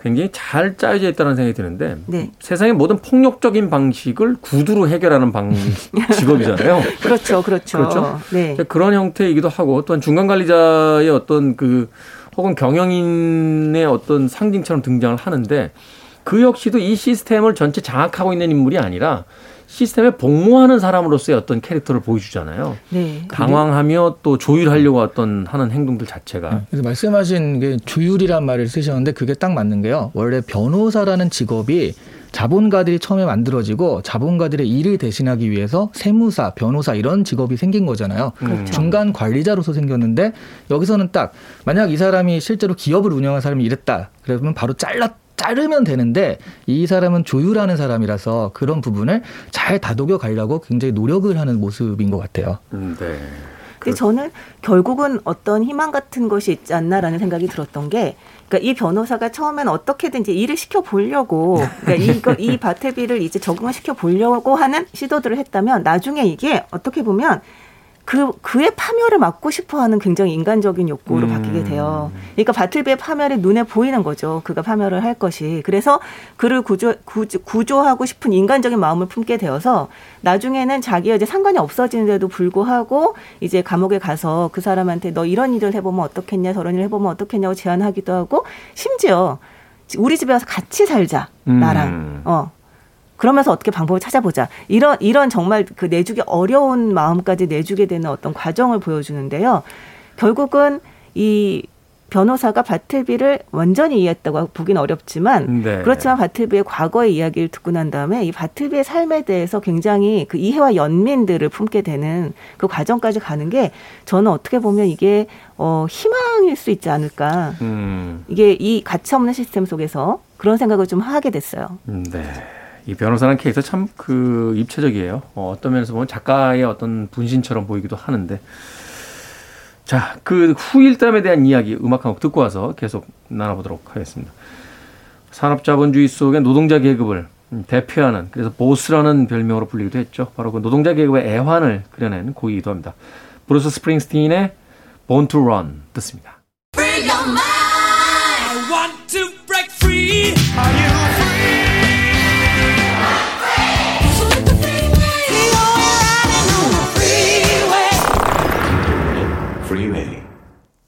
굉장히 0.00 0.28
잘 0.32 0.76
짜여져 0.76 1.08
있다는 1.08 1.34
생각이 1.34 1.54
드는데 1.54 1.96
네. 2.06 2.30
세상의 2.38 2.74
모든 2.74 2.98
폭력적인 2.98 3.70
방식을 3.70 4.36
구두로 4.40 4.86
해결하는 4.88 5.32
방 5.32 5.52
직업이잖아요. 6.12 6.82
그렇죠, 7.00 7.42
그렇죠. 7.42 7.78
그렇죠? 7.78 8.20
네. 8.30 8.56
그런 8.68 8.92
형태이기도 8.92 9.48
하고 9.48 9.82
또한 9.84 10.00
중간 10.00 10.26
관리자의 10.26 11.08
어떤 11.08 11.56
그 11.56 11.88
혹은 12.36 12.54
경영인의 12.54 13.86
어떤 13.86 14.28
상징처럼 14.28 14.82
등장을 14.82 15.16
하는데 15.16 15.72
그 16.22 16.42
역시도 16.42 16.78
이 16.78 16.96
시스템을 16.96 17.54
전체 17.54 17.80
장악하고 17.80 18.32
있는 18.32 18.50
인물이 18.50 18.78
아니라 18.78 19.24
시스템에 19.66 20.10
복무하는 20.10 20.78
사람으로서의 20.78 21.38
어떤 21.38 21.60
캐릭터를 21.60 22.00
보여주잖아요. 22.00 22.76
네. 22.90 23.26
당황하며 23.30 24.18
또 24.22 24.38
조율하려고 24.38 25.00
어떤 25.00 25.46
하는 25.46 25.70
행동들 25.70 26.06
자체가 26.06 26.62
그래서 26.70 26.82
말씀하신 26.82 27.60
게 27.60 27.76
조율이란 27.84 28.44
말을 28.44 28.68
쓰셨는데 28.68 29.12
그게 29.12 29.34
딱 29.34 29.52
맞는 29.52 29.82
게요. 29.82 30.10
원래 30.14 30.40
변호사라는 30.40 31.30
직업이 31.30 31.94
자본가들이 32.34 32.98
처음에 32.98 33.24
만들어지고 33.24 34.02
자본가들의 34.02 34.68
일을 34.68 34.98
대신하기 34.98 35.50
위해서 35.52 35.90
세무사, 35.94 36.50
변호사 36.50 36.94
이런 36.94 37.22
직업이 37.22 37.56
생긴 37.56 37.86
거잖아요. 37.86 38.32
그렇죠. 38.34 38.72
중간 38.72 39.12
관리자로서 39.12 39.72
생겼는데 39.72 40.32
여기서는 40.68 41.10
딱 41.12 41.32
만약 41.64 41.92
이 41.92 41.96
사람이 41.96 42.40
실제로 42.40 42.74
기업을 42.74 43.12
운영한 43.12 43.40
사람이 43.40 43.62
이랬다. 43.64 44.10
그러면 44.24 44.52
바로 44.52 44.72
잘라 44.72 45.14
자르면 45.36 45.84
되는데 45.84 46.38
이 46.66 46.86
사람은 46.86 47.24
조율하는 47.24 47.76
사람이라서 47.76 48.52
그런 48.54 48.80
부분을 48.80 49.22
잘 49.50 49.78
다독여 49.78 50.18
가려고 50.18 50.60
굉장히 50.60 50.92
노력을 50.92 51.38
하는 51.38 51.60
모습인 51.60 52.10
것 52.10 52.18
같아요. 52.18 52.58
음, 52.72 52.96
네. 52.98 53.18
근데 53.84 53.96
저는 53.96 54.30
결국은 54.62 55.20
어떤 55.24 55.62
희망 55.62 55.90
같은 55.90 56.28
것이 56.28 56.52
있지 56.52 56.72
않나라는 56.72 57.18
생각이 57.18 57.46
들었던 57.48 57.90
게, 57.90 58.16
그러니까 58.48 58.70
이 58.70 58.74
변호사가 58.74 59.30
처음엔 59.30 59.68
어떻게든지 59.68 60.32
일을 60.32 60.56
시켜 60.56 60.80
보려고, 60.80 61.62
그러니까 61.82 62.12
이거 62.12 62.32
이 62.38 62.56
바테비를 62.56 63.20
이제 63.20 63.38
적응을 63.38 63.74
시켜 63.74 63.92
보려고 63.92 64.54
하는 64.54 64.86
시도들을 64.94 65.36
했다면 65.36 65.82
나중에 65.82 66.24
이게 66.24 66.64
어떻게 66.70 67.02
보면 67.02 67.42
그 68.04 68.32
그의 68.42 68.70
파멸을 68.76 69.18
막고 69.18 69.50
싶어하는 69.50 69.98
굉장히 69.98 70.34
인간적인 70.34 70.88
욕구로 70.88 71.26
음. 71.26 71.32
바뀌게 71.32 71.64
돼요. 71.64 72.12
그러니까 72.32 72.52
바틀비의 72.52 72.96
파멸이 72.96 73.38
눈에 73.38 73.62
보이는 73.62 74.02
거죠. 74.02 74.42
그가 74.44 74.62
파멸을 74.62 75.02
할 75.02 75.14
것이. 75.14 75.62
그래서 75.64 76.00
그를 76.36 76.60
구조, 76.62 76.94
구조 77.04 77.38
구조하고 77.40 78.04
싶은 78.04 78.32
인간적인 78.32 78.78
마음을 78.78 79.06
품게 79.06 79.38
되어서 79.38 79.88
나중에는 80.20 80.82
자기가 80.82 81.16
이제 81.16 81.24
상관이 81.24 81.56
없어지는데도 81.58 82.28
불구하고 82.28 83.14
이제 83.40 83.62
감옥에 83.62 83.98
가서 83.98 84.50
그 84.52 84.60
사람한테 84.60 85.12
너 85.12 85.24
이런 85.24 85.54
일을 85.54 85.72
해보면 85.74 86.04
어떻겠냐 86.04 86.52
저런 86.52 86.74
일을 86.74 86.84
해보면 86.84 87.10
어떻겠냐고 87.12 87.54
제안하기도 87.54 88.12
하고 88.12 88.44
심지어 88.74 89.38
우리 89.96 90.18
집에 90.18 90.32
와서 90.32 90.44
같이 90.46 90.86
살자 90.86 91.28
나랑 91.44 91.88
음. 91.88 92.22
어 92.24 92.50
그러면서 93.24 93.52
어떻게 93.52 93.70
방법을 93.70 94.00
찾아보자. 94.00 94.48
이런 94.68 94.98
이런 95.00 95.30
정말 95.30 95.64
그 95.64 95.86
내주기 95.86 96.20
어려운 96.26 96.92
마음까지 96.92 97.46
내주게 97.46 97.86
되는 97.86 98.10
어떤 98.10 98.34
과정을 98.34 98.80
보여주는데요. 98.80 99.62
결국은 100.16 100.80
이 101.14 101.66
변호사가 102.10 102.60
바틀비를 102.60 103.38
완전히 103.50 104.02
이해했다고 104.02 104.50
보긴 104.52 104.76
어렵지만 104.76 105.62
네. 105.62 105.80
그렇지만 105.82 106.18
바틀비의 106.18 106.64
과거의 106.64 107.16
이야기를 107.16 107.48
듣고 107.48 107.70
난 107.70 107.90
다음에 107.90 108.26
이 108.26 108.30
바틀비의 108.30 108.84
삶에 108.84 109.22
대해서 109.22 109.58
굉장히 109.58 110.26
그 110.28 110.36
이해와 110.36 110.74
연민들을 110.74 111.48
품게 111.48 111.80
되는 111.80 112.34
그 112.58 112.68
과정까지 112.68 113.20
가는 113.20 113.48
게 113.48 113.72
저는 114.04 114.30
어떻게 114.30 114.58
보면 114.58 114.84
이게 114.88 115.28
어 115.56 115.86
희망일 115.88 116.56
수 116.56 116.70
있지 116.70 116.90
않을까. 116.90 117.54
음, 117.62 118.26
이게 118.28 118.52
이 118.52 118.84
가치 118.84 119.14
없는 119.14 119.32
시스템 119.32 119.64
속에서 119.64 120.20
그런 120.36 120.58
생각을 120.58 120.86
좀 120.86 121.00
하게 121.00 121.30
됐어요. 121.30 121.78
음, 121.88 122.04
네. 122.04 122.22
이 122.86 122.94
변호사라는 122.94 123.38
캐릭터 123.38 123.60
참 123.62 123.88
그 123.96 124.54
입체적이에요. 124.56 125.22
어, 125.34 125.52
어떤 125.56 125.72
면에서 125.72 125.92
보면 125.92 126.06
작가의 126.08 126.64
어떤 126.64 127.08
분신처럼 127.10 127.66
보이기도 127.66 127.96
하는데. 127.96 128.40
자, 129.84 130.16
그 130.24 130.52
후일담에 130.52 131.22
대한 131.22 131.44
이야기 131.46 131.74
음악 131.74 132.04
한 132.04 132.12
곡 132.12 132.20
듣고 132.20 132.40
와서 132.40 132.74
계속 132.76 133.06
나눠보도록 133.28 133.94
하겠습니다. 133.94 134.32
산업자본주의 135.30 136.08
속의 136.08 136.40
노동자 136.42 136.78
계급을 136.78 137.26
음, 137.52 137.64
대표하는 137.66 138.28
그래서 138.30 138.50
보스라는 138.56 139.26
별명으로 139.26 139.66
불리기도 139.66 139.98
했죠. 139.98 140.28
바로 140.36 140.52
그 140.52 140.60
노동자 140.62 140.94
계급의 140.94 141.26
애환을 141.26 141.82
그려낸 141.90 142.32
곡이기도 142.32 142.70
합니다. 142.70 142.94
브루스 143.46 143.68
스프링스틴의 143.70 144.52
Born 145.06 145.28
to 145.28 145.42
Run 145.42 145.82
듣습니다. 145.92 146.33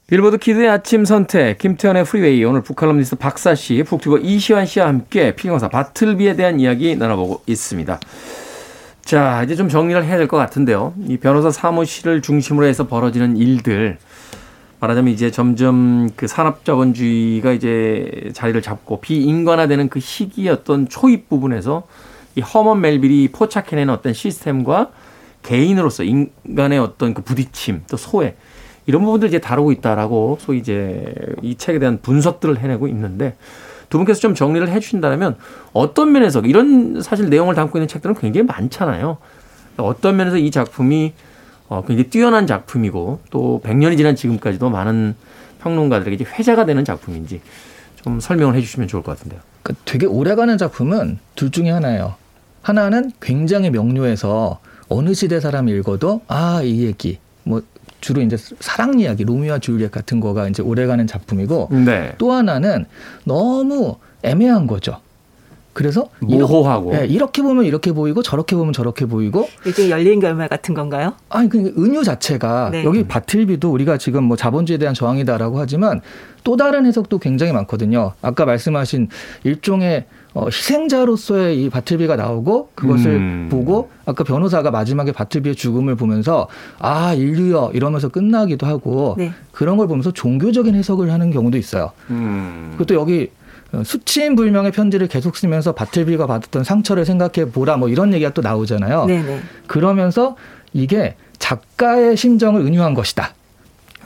빌보드 0.07 0.37
키드의 0.37 0.69
아침 0.69 1.03
선택 1.03 1.57
김태현의 1.57 2.05
프리웨이 2.05 2.41
오늘 2.45 2.61
북칼럼니스트 2.61 3.17
박사 3.17 3.55
씨, 3.55 3.83
북튜버 3.83 4.19
이시한 4.19 4.65
씨와 4.65 4.87
함께 4.87 5.35
필경사 5.35 5.67
바틀비에 5.67 6.37
대한 6.37 6.61
이야기 6.61 6.95
나눠보고 6.95 7.41
있습니다. 7.45 7.99
자 9.01 9.43
이제 9.43 9.55
좀 9.57 9.67
정리를 9.67 10.01
해야 10.05 10.17
될 10.17 10.29
것 10.29 10.37
같은데요. 10.37 10.93
이 11.09 11.17
변호사 11.17 11.51
사무실을 11.51 12.21
중심으로 12.21 12.67
해서 12.67 12.87
벌어지는 12.87 13.35
일들 13.35 13.97
말하자면 14.79 15.13
이제 15.13 15.29
점점 15.29 16.09
그 16.15 16.25
산업자본주의가 16.25 17.51
이제 17.51 18.29
자리를 18.31 18.61
잡고 18.61 19.01
비인간화되는 19.01 19.89
그 19.89 19.99
시기의 19.99 20.47
어떤 20.47 20.87
초입 20.87 21.27
부분에서 21.27 21.83
이 22.35 22.39
허먼 22.39 22.79
멜빌이 22.79 23.27
포착해내는 23.33 23.93
어떤 23.93 24.13
시스템과 24.13 24.91
개인으로서 25.43 26.03
인간의 26.03 26.79
어떤 26.79 27.13
그 27.13 27.23
부딪힘 27.23 27.83
또 27.89 27.97
소외 27.97 28.37
이런 28.87 29.03
부분들 29.03 29.27
이제 29.27 29.39
다루고 29.39 29.71
있다라고 29.73 30.37
소위 30.41 30.57
이제 30.59 31.13
이 31.41 31.55
책에 31.55 31.77
대한 31.77 31.99
분석들을 32.01 32.57
해내고 32.57 32.87
있는데 32.87 33.35
두 33.89 33.97
분께서 33.97 34.19
좀 34.19 34.33
정리를 34.33 34.67
해 34.69 34.79
주신다면 34.79 35.35
어떤 35.73 36.11
면에서 36.11 36.41
이런 36.41 37.01
사실 37.01 37.29
내용을 37.29 37.53
담고 37.53 37.77
있는 37.77 37.87
책들은 37.87 38.15
굉장히 38.15 38.47
많잖아요. 38.47 39.17
어떤 39.77 40.15
면에서 40.15 40.37
이 40.37 40.49
작품이 40.51 41.13
어, 41.69 41.83
굉장히 41.85 42.09
뛰어난 42.09 42.47
작품이고 42.47 43.19
또 43.29 43.61
100년이 43.63 43.97
지난 43.97 44.15
지금까지도 44.15 44.69
많은 44.69 45.15
평론가들에게 45.61 46.23
회자가 46.23 46.65
되는 46.65 46.85
작품인지 46.85 47.41
좀 47.97 48.19
설명을 48.21 48.55
해 48.55 48.61
주시면 48.61 48.87
좋을 48.87 49.03
것 49.03 49.17
같은데요. 49.17 49.41
그러니까 49.63 49.83
되게 49.85 50.05
오래가는 50.05 50.57
작품은 50.57 51.19
둘 51.35 51.51
중에 51.51 51.69
하나예요. 51.69 52.15
하나는 52.61 53.11
굉장히 53.21 53.69
명료해서 53.69 54.59
어느 54.87 55.13
시대 55.13 55.41
사람이 55.41 55.71
읽어도 55.73 56.21
아 56.27 56.61
이 56.63 56.85
얘기 56.85 57.19
뭐 57.43 57.61
주로 58.01 58.21
이제 58.21 58.37
사랑 58.59 58.99
이야기 58.99 59.23
로미오와 59.23 59.59
줄리엣 59.59 59.91
같은 59.91 60.19
거가 60.19 60.47
이제 60.47 60.61
오래가는 60.61 61.05
작품이고 61.07 61.69
네. 61.85 62.13
또 62.17 62.31
하나는 62.31 62.85
너무 63.25 63.97
애매한 64.23 64.67
거죠. 64.67 65.01
그래서 65.77 66.09
모호하고. 66.21 66.89
이렇게, 66.89 67.03
예, 67.03 67.07
이렇게 67.07 67.43
보면 67.43 67.65
이렇게 67.65 67.91
보이고 67.91 68.23
저렇게 68.23 68.55
보면 68.55 68.73
저렇게 68.73 69.05
보이고 69.05 69.47
일종의 69.63 69.91
열린 69.91 70.19
결말 70.19 70.47
같은 70.47 70.73
건가요? 70.73 71.13
아니 71.29 71.49
그 71.49 71.71
은유 71.77 72.03
자체가 72.03 72.71
네. 72.71 72.83
여기 72.83 73.03
바틀비도 73.03 73.71
우리가 73.71 73.99
지금 73.99 74.23
뭐 74.23 74.35
자본주의에 74.35 74.79
대한 74.79 74.95
저항이다라고 74.95 75.59
하지만 75.59 76.01
또 76.43 76.57
다른 76.57 76.87
해석도 76.87 77.19
굉장히 77.19 77.51
많거든요. 77.51 78.13
아까 78.23 78.45
말씀하신 78.45 79.09
일종의 79.43 80.05
어, 80.33 80.45
희생자로서의 80.45 81.63
이 81.63 81.69
바틀비가 81.69 82.15
나오고 82.15 82.69
그것을 82.73 83.11
음. 83.11 83.47
보고 83.51 83.91
아까 84.05 84.23
변호사가 84.23 84.71
마지막에 84.71 85.11
바틀비의 85.11 85.53
죽음을 85.53 85.95
보면서 85.95 86.47
아 86.79 87.13
인류여 87.13 87.73
이러면서 87.75 88.09
끝나기도 88.09 88.65
하고 88.65 89.13
네. 89.15 89.31
그런 89.51 89.77
걸 89.77 89.87
보면서 89.87 90.09
종교적인 90.09 90.73
해석을 90.73 91.11
하는 91.11 91.29
경우도 91.29 91.55
있어요. 91.59 91.91
음. 92.09 92.69
그것도 92.71 92.95
여기 92.95 93.29
어, 93.29 93.31
수치인 93.83 94.35
불명의 94.35 94.71
편지를 94.71 95.07
계속 95.07 95.37
쓰면서 95.37 95.73
바틀비가 95.73 96.25
받았던 96.27 96.63
상처를 96.63 97.05
생각해 97.05 97.51
보라 97.51 97.77
뭐 97.77 97.89
이런 97.89 98.13
얘기가 98.13 98.31
또 98.33 98.41
나오잖아요. 98.41 99.05
네네. 99.05 99.39
그러면서 99.67 100.35
이게 100.73 101.15
작가의 101.39 102.17
심정을 102.17 102.61
은유한 102.61 102.93
것이다. 102.93 103.33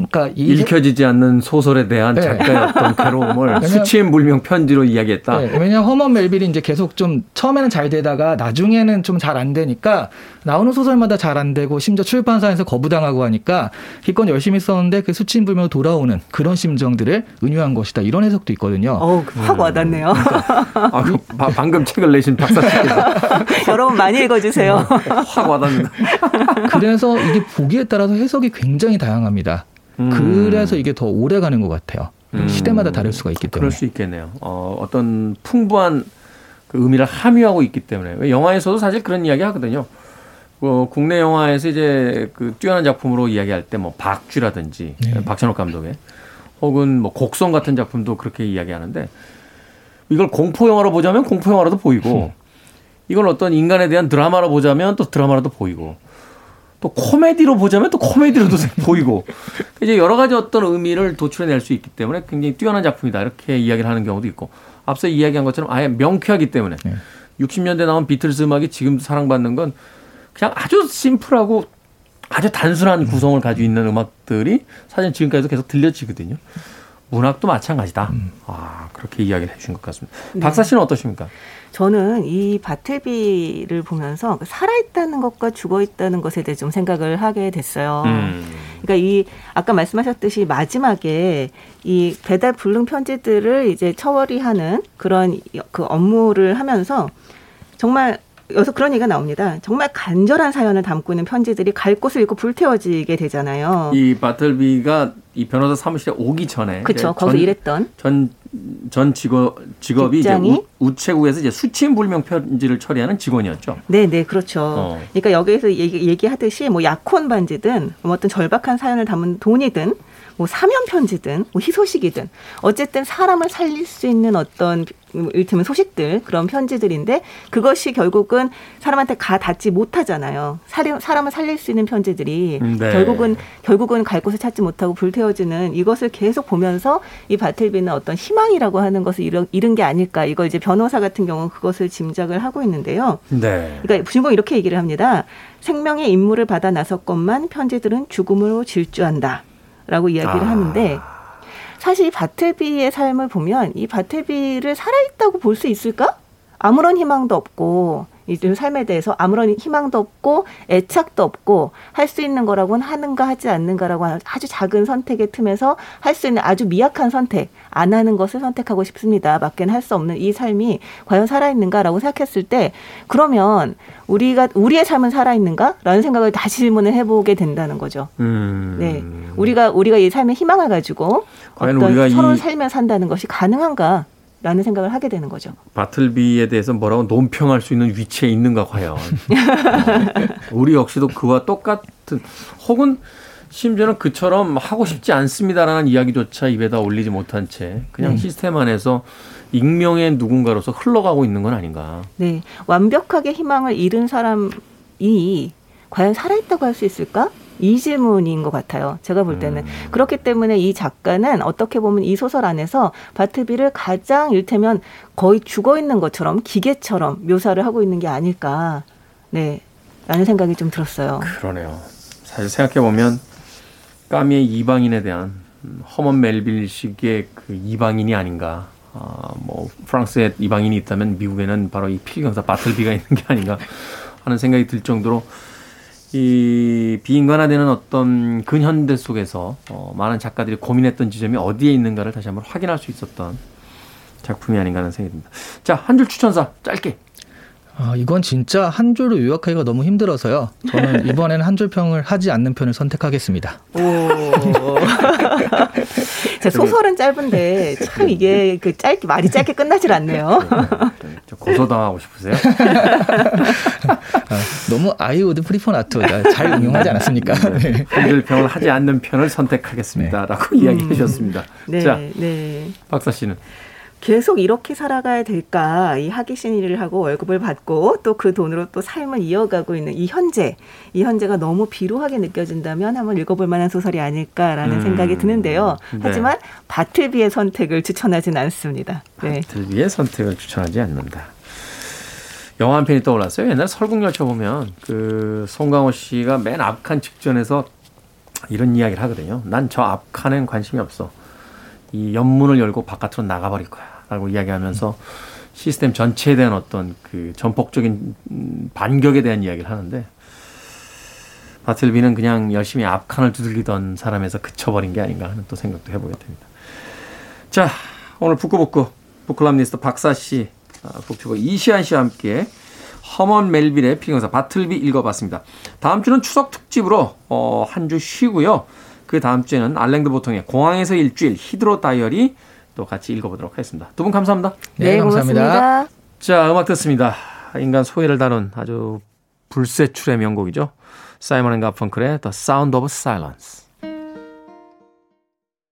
그러니까 0.10 0.34
이 0.36 0.46
읽혀지지 0.54 1.04
않는 1.06 1.42
소설에 1.42 1.88
대한 1.88 2.16
네. 2.16 2.22
작가의 2.22 2.58
어떤 2.58 2.96
괴로움을 2.96 3.48
왜냐면- 3.48 3.70
수치인 3.70 4.12
불명 4.12 4.42
편지로 4.42 4.84
이야기했다. 4.84 5.38
네, 5.40 5.46
왜냐하면 5.58 5.84
허먼 5.84 6.14
멜빌이 6.14 6.46
이제 6.46 6.62
계속 6.62 6.96
좀 6.98 7.24
처음에는 7.34 7.70
잘 7.70 7.90
되다가 7.90 8.36
나중에는 8.36 9.04
좀 9.04 9.18
잘 9.20 9.38
안 9.38 9.54
되니까 9.54 10.10
나오는 10.44 10.72
소설마다 10.72 11.18
잘 11.18 11.38
안 11.38 11.54
되고 11.54 11.80
심지어 11.80 12.04
출판사에서 12.04 12.64
거부당하고 12.64 13.24
하니까 13.24 13.72
기껏 14.04 14.28
열심히 14.28 14.60
썼는데 14.60 15.02
그 15.02 15.14
수치인 15.14 15.46
불명으로 15.46 15.70
돌아오는 15.70 16.20
그런 16.32 16.56
심정들을 16.56 17.26
은유한 17.44 17.74
것이다 17.74 18.02
이런 18.02 18.24
해석도 18.24 18.52
있거든요. 18.54 18.98
어우, 19.00 19.24
확 19.38 19.60
와닿네요. 19.60 20.14
아, 20.74 21.04
그 21.04 21.18
바- 21.38 21.48
방금 21.50 21.86
책을 21.86 22.12
내신 22.12 22.36
박사님께서 22.36 23.06
여러분 23.72 23.96
많이 23.98 24.24
읽어주세요. 24.24 24.86
확 25.28 25.50
와닿는다. 25.50 25.92
그래서 26.72 27.18
이게 27.20 27.44
보기에 27.56 27.84
따라서 27.86 28.14
해석이 28.14 28.50
굉장히 28.54 28.98
다양합니다. 28.98 29.66
음. 30.00 30.10
그래서 30.10 30.76
이게 30.76 30.94
더 30.94 31.06
오래 31.06 31.40
가는 31.40 31.60
것 31.62 31.70
같아요. 31.70 32.10
음. 32.34 32.48
시대마다 32.48 32.92
다를 32.92 33.12
수가 33.14 33.32
있기 33.32 33.48
때문에. 33.48 33.60
그럴 33.60 33.72
수 33.72 33.86
있겠네요. 33.86 34.32
어, 34.42 34.78
어떤 34.80 35.36
풍부한 35.44 36.06
그 36.68 36.82
의미를 36.82 37.06
함유하고 37.06 37.62
있기 37.64 37.82
때문에 37.82 38.16
왜 38.18 38.30
영화에서도 38.30 38.78
사실 38.78 39.04
그런 39.04 39.26
이야기 39.26 39.42
하거든요. 39.44 39.86
어, 40.62 40.88
국내 40.90 41.20
영화에서 41.20 41.68
이제 41.68 42.32
그 42.34 42.56
뛰어난 42.60 42.84
작품으로 42.84 43.28
이야기할 43.28 43.64
때 43.64 43.78
뭐 43.78 43.94
박쥐라든지 43.98 44.96
네. 45.04 45.26
박찬욱 45.26 45.58
감독의 45.58 45.94
혹은 46.62 47.02
뭐 47.02 47.12
곡성 47.12 47.52
같은 47.52 47.76
작품도 47.76 48.16
그렇게 48.18 48.46
이야기하는데 48.46 49.10
이걸 50.10 50.28
공포 50.28 50.70
영화로 50.70 50.92
보자면 50.92 51.24
공포 51.24 51.52
영화로도 51.52 51.78
보이고 51.80 52.32
이걸 53.08 53.28
어떤 53.28 53.54
인간에 53.54 53.90
대한 53.90 54.08
드라마로 54.08 54.50
보자면 54.50 54.96
또 54.96 55.06
드라마로도 55.10 55.50
보이고 55.50 55.96
또 56.82 56.90
코미디로 56.90 57.58
보자면 57.58 57.90
또 57.92 57.98
코미디로도 58.00 58.58
보이고 58.84 59.24
이제 59.82 59.98
여러 59.98 60.18
가지 60.18 60.34
어떤 60.34 60.66
의미를 60.66 61.16
도출해낼 61.16 61.62
수 61.62 61.74
있기 61.74 61.90
때문에 61.92 62.24
굉장히 62.28 62.56
뛰어난 62.56 62.84
작품이다 62.84 63.22
이렇게 63.22 63.58
이야기를 63.58 63.90
하는 63.90 64.04
경우도 64.04 64.28
있고 64.28 64.50
앞서 64.86 65.08
이야기한 65.08 65.46
것처럼 65.46 65.72
아예 65.72 65.88
명쾌하기 65.88 66.52
때문에 66.52 66.76
네. 66.84 66.96
60년대 67.40 67.86
나온 67.86 68.08
비틀스 68.08 68.44
음악이 68.44 68.70
지금 68.70 69.00
사랑받는 69.00 69.56
건 69.56 69.74
그냥 70.34 70.54
아주 70.56 70.88
심플하고 70.88 71.66
아주 72.30 72.52
단순한 72.52 73.06
구성을 73.06 73.40
가지고 73.42 73.64
있는 73.64 73.88
음악들이 73.88 74.66
사실 74.88 75.14
지금까지도 75.14 75.50
계속 75.50 75.68
들려지거든요. 75.68 76.38
문학도 77.10 77.48
마찬가지다. 77.48 78.12
아 78.48 78.90
그렇게 78.94 79.24
이야기를 79.24 79.54
해주신 79.54 79.74
것 79.74 79.82
같습니다. 79.82 80.18
박사 80.40 80.64
씨는 80.64 80.82
어떠십니까? 80.82 81.28
저는 81.72 82.26
이 82.26 82.60
바틀비를 82.60 83.82
보면서 83.84 84.38
살아있다는 84.44 85.22
것과 85.22 85.52
죽어있다는 85.52 86.22
것에 86.22 86.44
대해 86.44 86.56
좀 86.56 86.70
생각을 86.70 87.16
하게 87.16 87.50
됐어요. 87.50 88.04
음. 88.06 88.44
그러니까 88.82 88.96
이 88.96 89.26
아까 89.54 89.74
말씀하셨듯이 89.74 90.46
마지막에 90.46 91.50
이 91.84 92.16
배달 92.24 92.54
불능 92.54 92.86
편지들을 92.86 93.70
이제 93.70 93.94
처리하는 93.94 94.84
그런 94.98 95.40
그 95.72 95.84
업무를 95.86 96.60
하면서 96.60 97.10
정말 97.78 98.20
여기서 98.54 98.74
그런 98.74 98.92
얘기가 98.92 99.08
나옵니다. 99.08 99.58
정말 99.62 99.90
간절한 99.94 100.52
사연을 100.52 100.82
담고 100.82 101.14
있는 101.14 101.26
편지들이 101.26 101.72
갈 101.72 101.96
곳을 101.96 102.22
잃고 102.22 102.36
불태워지게 102.36 103.16
되잖아요. 103.16 103.92
이 103.94 104.16
바틀비가 104.16 105.14
이 105.36 105.48
변호사 105.48 105.76
사무실에 105.76 106.14
오기 106.18 106.48
전에 106.48 106.84
그렇죠. 106.84 107.14
거기서 107.14 107.38
일했던 107.38 107.90
전, 107.98 108.30
전 108.90 109.14
직업, 109.14 109.60
직업이 109.80 110.20
이제 110.20 110.30
직장이? 110.30 110.52
우, 110.52 110.88
우체국에서 110.88 111.40
이제 111.40 111.52
수취인 111.52 111.96
불명 111.96 112.24
편지를 112.24 112.80
처리하는 112.80 113.18
직원이었죠. 113.18 113.78
네, 113.88 114.08
네, 114.08 114.24
그렇죠. 114.24 114.62
어. 114.62 115.02
그러니까 115.12 115.32
여기에서 115.32 115.72
얘기, 115.72 116.08
얘기 116.08 116.28
하듯이 116.28 116.68
뭐 116.68 116.84
약혼 116.84 117.30
반지든 117.30 117.94
뭐 118.02 118.14
어떤 118.14 118.30
절박한 118.30 118.78
사연을 118.78 119.06
담은 119.06 119.40
돈이든 119.40 119.96
뭐 120.36 120.48
사면 120.48 120.86
편지든 120.88 121.46
뭐 121.54 121.62
희소식이든 121.62 122.30
어쨌든 122.62 123.04
사람을 123.04 123.50
살릴 123.50 123.86
수 123.86 124.08
있는 124.08 124.36
어떤 124.36 124.86
이를테면 125.14 125.64
소식들 125.64 126.22
그런 126.24 126.48
편지들인데 126.48 127.22
그것이 127.50 127.92
결국은 127.92 128.50
사람한테 128.80 129.16
가 129.16 129.38
닿지 129.38 129.72
못하잖아요. 129.72 130.60
사람, 130.68 131.00
사람을 131.00 131.32
살릴 131.32 131.58
수 131.58 131.72
있는 131.72 131.86
편지들이 131.86 132.60
음, 132.62 132.78
네. 132.80 132.92
결국은 132.92 133.36
결국은 133.62 134.04
갈 134.04 134.22
곳을 134.22 134.40
찾지 134.40 134.62
못하고 134.62 134.94
불태워지는 134.94 135.76
이것을 135.76 136.10
계속 136.10 136.48
보면서 136.48 137.02
이 137.28 137.38
바틀비는 137.38 137.92
어떤 137.92 138.16
희망이라고 138.16 138.80
하는 138.80 139.04
것을 139.04 139.24
잃은, 139.24 139.48
잃은 139.52 139.76
게 139.76 139.84
아닐까. 139.84 140.26
이거 140.26 140.46
이제 140.46 140.60
변호사 140.60 141.00
같은 141.00 141.26
경우는 141.26 141.50
그것을 141.50 141.90
짐작을 141.90 142.40
하고 142.40 142.62
있는데요. 142.64 143.20
네. 143.30 143.80
그러니까 143.82 144.10
주인공 144.10 144.34
이렇게 144.34 144.56
얘기를 144.56 144.78
합니다. 144.78 145.26
생명의 145.62 146.12
임무를 146.12 146.46
받아 146.46 146.72
나섰건만 146.72 147.50
편지들은 147.50 148.08
죽음으로 148.10 148.64
질주한다. 148.64 149.44
라고 149.88 150.10
이야기를 150.10 150.48
아. 150.48 150.52
하는데 150.52 151.00
사실 151.82 152.06
이 152.06 152.12
바틀비의 152.12 152.92
삶을 152.92 153.28
보면 153.28 153.72
이 153.76 153.88
바틀비를 153.88 154.76
살아있다고 154.76 155.40
볼 155.40 155.56
수 155.56 155.66
있을까? 155.68 156.16
아무런 156.60 156.96
희망도 156.96 157.34
없고 157.36 158.06
이 158.32 158.56
삶에 158.56 158.86
대해서 158.86 159.16
아무런 159.18 159.50
희망도 159.58 159.98
없고 159.98 160.46
애착도 160.70 161.22
없고 161.24 161.72
할 161.92 162.08
수 162.08 162.22
있는 162.22 162.46
거라고는 162.46 162.82
하는가 162.86 163.28
하지 163.28 163.50
않는가라고 163.50 164.06
하는 164.06 164.20
아주 164.26 164.48
작은 164.48 164.86
선택의 164.86 165.32
틈에서 165.32 165.76
할 166.00 166.16
수 166.16 166.28
있는 166.28 166.42
아주 166.44 166.66
미약한 166.68 167.10
선택 167.10 167.50
안 167.70 167.94
하는 167.94 168.18
것을 168.18 168.40
선택하고 168.40 168.84
싶습니다. 168.84 169.38
밖에는 169.40 169.74
할 169.74 169.82
수 169.82 169.96
없는 169.96 170.18
이 170.18 170.32
삶이 170.34 170.80
과연 171.06 171.26
살아있는가라고 171.28 172.00
생각했을 172.00 172.44
때 172.44 172.72
그러면 173.08 173.76
우리가 174.08 174.50
우리의 174.54 174.86
삶은 174.86 175.10
살아있는가라는 175.10 176.02
생각을 176.02 176.32
다시 176.32 176.58
질문을 176.58 176.94
해보게 176.94 177.36
된다는 177.36 177.78
거죠. 177.78 178.08
음. 178.20 178.78
네, 178.80 179.04
우리가 179.38 179.72
우리가 179.72 179.98
이 179.98 180.10
삶의 180.10 180.36
희망을 180.36 180.70
가지고 180.70 181.26
어떤 181.56 181.82
우리가 181.82 182.08
이- 182.08 182.10
서로 182.12 182.36
살며 182.36 182.70
산다는 182.70 183.08
것이 183.08 183.28
가능한가? 183.28 184.06
라는 184.44 184.64
생각을 184.64 184.92
하게 184.94 185.08
되는 185.08 185.30
거죠. 185.30 185.54
바틀비에 185.76 186.48
대해서 186.48 186.74
뭐라고 186.74 187.04
논평할 187.04 187.62
수 187.62 187.74
있는 187.74 187.96
위치에 187.96 188.28
있는가 188.30 188.66
과연. 188.66 188.94
어, 188.94 188.98
우리 190.52 190.74
역시도 190.74 191.08
그와 191.10 191.46
똑같은 191.46 192.22
혹은 192.68 192.98
심지어는 193.50 194.00
그처럼 194.00 194.58
하고 194.58 194.86
싶지 194.86 195.12
않습니다라는 195.12 195.88
이야기조차 195.88 196.48
입에다 196.48 196.80
올리지 196.80 197.10
못한 197.10 197.48
채 197.50 197.84
그냥 197.92 198.14
네. 198.14 198.18
시스템 198.18 198.56
안에서 198.58 199.04
익명의 199.52 200.16
누군가로서 200.16 200.72
흘러가고 200.72 201.26
있는 201.26 201.44
건 201.44 201.54
아닌가. 201.54 202.02
네, 202.16 202.42
완벽하게 202.66 203.34
희망을 203.34 203.76
잃은 203.76 204.08
사람이 204.08 205.52
과연 205.90 206.14
살아있다고 206.14 206.66
할 206.66 206.74
수 206.74 206.86
있을까? 206.86 207.30
이 207.60 207.78
질문인 207.78 208.44
것 208.44 208.52
같아요. 208.52 208.98
제가 209.02 209.24
볼 209.24 209.40
때는. 209.40 209.64
그렇기 209.92 210.18
때문에 210.18 210.58
이 210.58 210.74
작가는 210.74 211.42
어떻게 211.42 211.80
보면 211.80 212.04
이 212.04 212.16
소설 212.16 212.46
안에서 212.46 212.92
바트비를 213.14 213.72
가장 213.74 214.32
일테면 214.32 214.82
거의 215.16 215.40
죽어 215.40 215.78
있는 215.78 216.00
것처럼 216.00 216.42
기계처럼 216.44 217.28
묘사를 217.28 217.64
하고 217.64 217.84
있는 217.84 218.00
게 218.00 218.08
아닐까. 218.08 218.84
네. 219.30 219.62
라는 220.08 220.26
생각이 220.26 220.56
좀 220.56 220.72
들었어요. 220.72 221.20
그러네요. 221.40 221.80
사실 222.24 222.50
생각해 222.50 222.86
보면 222.86 223.20
까미의 224.10 224.46
이방인에 224.46 225.04
대한 225.04 225.34
음, 225.64 225.84
허먼 225.98 226.20
멜빌식의 226.20 227.28
그 227.34 227.54
이방인이 227.54 228.14
아닌가. 228.16 228.68
아, 228.94 229.34
뭐 229.46 229.70
프랑스에 229.86 230.34
이방인이 230.38 230.76
있다면 230.78 231.18
미국에는 231.18 231.70
바로 231.70 231.88
이 231.88 231.98
필경사 232.00 232.42
바틀비가 232.42 232.92
있는 232.92 233.08
게 233.16 233.24
아닌가 233.28 233.58
하는 234.26 234.38
생각이 234.38 234.68
들 234.68 234.82
정도로 234.82 235.24
이 236.14 237.00
비인간화되는 237.04 237.70
어떤 237.70 238.44
근현대 238.44 238.98
속에서 238.98 239.56
어, 239.70 239.94
많은 239.96 240.20
작가들이 240.20 240.58
고민했던 240.58 241.10
지점이 241.10 241.38
어디에 241.38 241.72
있는가를 241.72 242.12
다시 242.12 242.28
한번 242.28 242.44
확인할 242.48 242.78
수 242.78 242.92
있었던 242.92 243.38
작품이 244.22 244.58
아닌가 244.58 244.80
하는 244.80 244.92
생각이 244.92 245.12
듭니다. 245.12 245.30
자, 245.64 245.76
한 245.76 245.98
줄 245.98 246.08
추천사 246.08 246.50
짧게. 246.64 246.98
아, 247.78 247.94
이건 247.96 248.22
진짜 248.22 248.68
한 248.70 248.94
줄로 248.94 249.18
요약하기가 249.18 249.64
너무 249.64 249.86
힘들어서요. 249.86 250.50
저는 250.70 251.08
이번에는 251.10 251.44
한 251.46 251.56
줄 251.56 251.70
평을 251.70 252.02
하지 252.02 252.30
않는 252.30 252.54
편을 252.54 252.74
선택하겠습니다. 252.74 253.60
오. 253.74 253.80
자, 256.42 256.50
소설은 256.50 256.98
짧은데 256.98 257.76
참 257.76 258.10
이게 258.10 258.58
그 258.58 258.76
짧게 258.76 259.08
말이 259.08 259.30
짧게 259.32 259.54
끝나질 259.54 259.94
않네요. 259.94 260.40
저 261.42 261.46
고소당하고 261.46 262.00
싶으세요? 262.00 262.34
아, 263.86 264.38
너무 264.70 264.94
I 264.98 265.05
would 265.05 265.42
prefer 265.42 265.76
not 265.76 265.90
to 265.90 266.00
잘 266.34 266.48
응용하지 266.54 266.90
않았습니까? 266.90 267.34
네. 267.58 267.86
한줄 267.90 268.24
평을 268.24 268.48
하지 268.48 268.70
않는 268.70 269.00
편을 269.02 269.30
선택하겠습니다라고 269.30 270.56
이야기해 270.56 270.90
주셨습니다. 270.90 271.44
네, 271.68 271.82
자, 271.82 271.98
네. 272.16 272.68
박사 272.90 273.12
씨는 273.12 273.36
계속 274.02 274.40
이렇게 274.40 274.74
살아가야 274.74 275.22
될까? 275.24 275.96
이 275.98 276.10
하기 276.10 276.26
싫은 276.26 276.56
일을 276.58 276.82
하고 276.82 277.00
월급을 277.00 277.38
받고 277.40 277.98
또 278.04 278.16
그 278.16 278.34
돈으로 278.34 278.66
또 278.72 278.82
삶을 278.82 279.20
이어가고 279.22 279.76
있는 279.76 279.94
이 279.94 280.08
현재, 280.08 280.58
이 280.94 281.04
현재가 281.04 281.38
너무 281.38 281.68
비루하게 281.70 282.18
느껴진다면 282.18 282.98
한번 282.98 283.18
읽어볼 283.18 283.46
만한 283.48 283.70
소설이 283.70 284.00
아닐까라는 284.00 284.78
음, 284.78 284.82
생각이 284.82 285.18
드는데요. 285.18 285.78
네. 285.94 286.00
하지만 286.02 286.38
바틀비의 286.68 287.30
선택을 287.30 287.84
추천하진 287.84 288.38
않습니다. 288.38 289.04
네. 289.22 289.42
바틀비의 289.42 289.90
선택을 289.90 290.36
추천하지 290.36 290.82
않는다. 290.82 291.26
영화 292.60 292.78
한 292.78 292.86
편이 292.86 293.02
떠올랐어요. 293.04 293.50
옛날 293.50 293.68
설국열차 293.68 294.24
보면 294.24 294.72
그 294.82 295.46
송강호 295.48 295.92
씨가 295.92 296.40
맨 296.40 296.60
앞칸 296.62 297.02
직전에서 297.02 297.66
이런 298.50 298.76
이야기를 298.76 299.02
하거든요. 299.04 299.42
난 299.46 299.70
저 299.70 299.82
앞칸엔 299.84 300.46
관심이 300.48 300.80
없어. 300.80 301.12
이 301.92 302.14
연문을 302.16 302.60
열고 302.60 302.86
바깥으로 302.86 303.24
나가버릴 303.28 303.70
거야. 303.70 303.91
라고 304.12 304.28
이야기하면서 304.28 304.98
시스템 305.54 305.94
전체에 305.94 306.36
대한 306.36 306.52
어떤 306.52 306.96
그 307.02 307.32
전폭적인 307.38 308.16
음, 308.32 308.70
반격에 308.74 309.22
대한 309.22 309.42
이야기를 309.42 309.70
하는데 309.70 310.06
바틀비는 311.66 312.14
그냥 312.14 312.52
열심히 312.52 312.84
앞칸을 312.84 313.32
두들기던 313.32 313.96
사람에서 313.96 314.40
그쳐버린 314.40 314.92
게 314.92 315.00
아닌가 315.00 315.30
하는 315.30 315.46
또 315.48 315.56
생각도 315.56 315.94
해보게 315.94 316.14
됩니다. 316.16 316.46
자, 317.52 317.70
오늘 318.20 318.36
북구북구 318.36 318.88
북칼럼니스트 319.28 319.78
박사 319.78 320.14
씨, 320.14 320.50
아, 320.84 320.90
북튜버 321.06 321.38
이시한 321.38 321.84
씨와 321.84 322.02
함께 322.02 322.48
허먼 323.18 323.50
멜빌의 323.50 324.00
필경사 324.00 324.30
바틀비 324.30 324.76
읽어봤습니다. 324.76 325.44
다음 325.80 326.04
주는 326.04 326.22
추석 326.22 326.52
특집으로 326.52 327.16
어, 327.30 327.66
한 327.70 327.88
주 327.88 327.98
쉬고요. 327.98 328.66
그 329.06 329.22
다음 329.22 329.46
주에는 329.46 329.78
알랭 329.78 330.00
드 330.00 330.10
보통의 330.10 330.46
공항에서 330.48 330.96
일주일 330.96 331.36
히드로 331.38 331.80
다이어리 331.80 332.36
또 332.76 332.86
같이 332.86 333.14
읽어보도록 333.14 333.54
하겠습니다. 333.54 333.90
두 333.96 334.04
분 334.04 334.12
감사합니다. 334.12 334.54
네, 334.78 334.98
감사합니다. 334.98 335.42
고맙습니다. 335.44 335.88
자, 336.20 336.52
음악 336.52 336.66
듣습니다. 336.66 337.16
인간 337.60 337.84
소외를 337.84 338.18
다룬 338.18 338.52
아주 338.56 339.00
불세출의 339.50 340.18
명곡이죠. 340.18 340.72
사이먼 341.20 341.54
앤 341.54 341.60
가펑클의 341.60 342.22
The 342.22 342.30
Sound 342.30 342.76
of 342.78 342.86
Silence. 342.86 343.61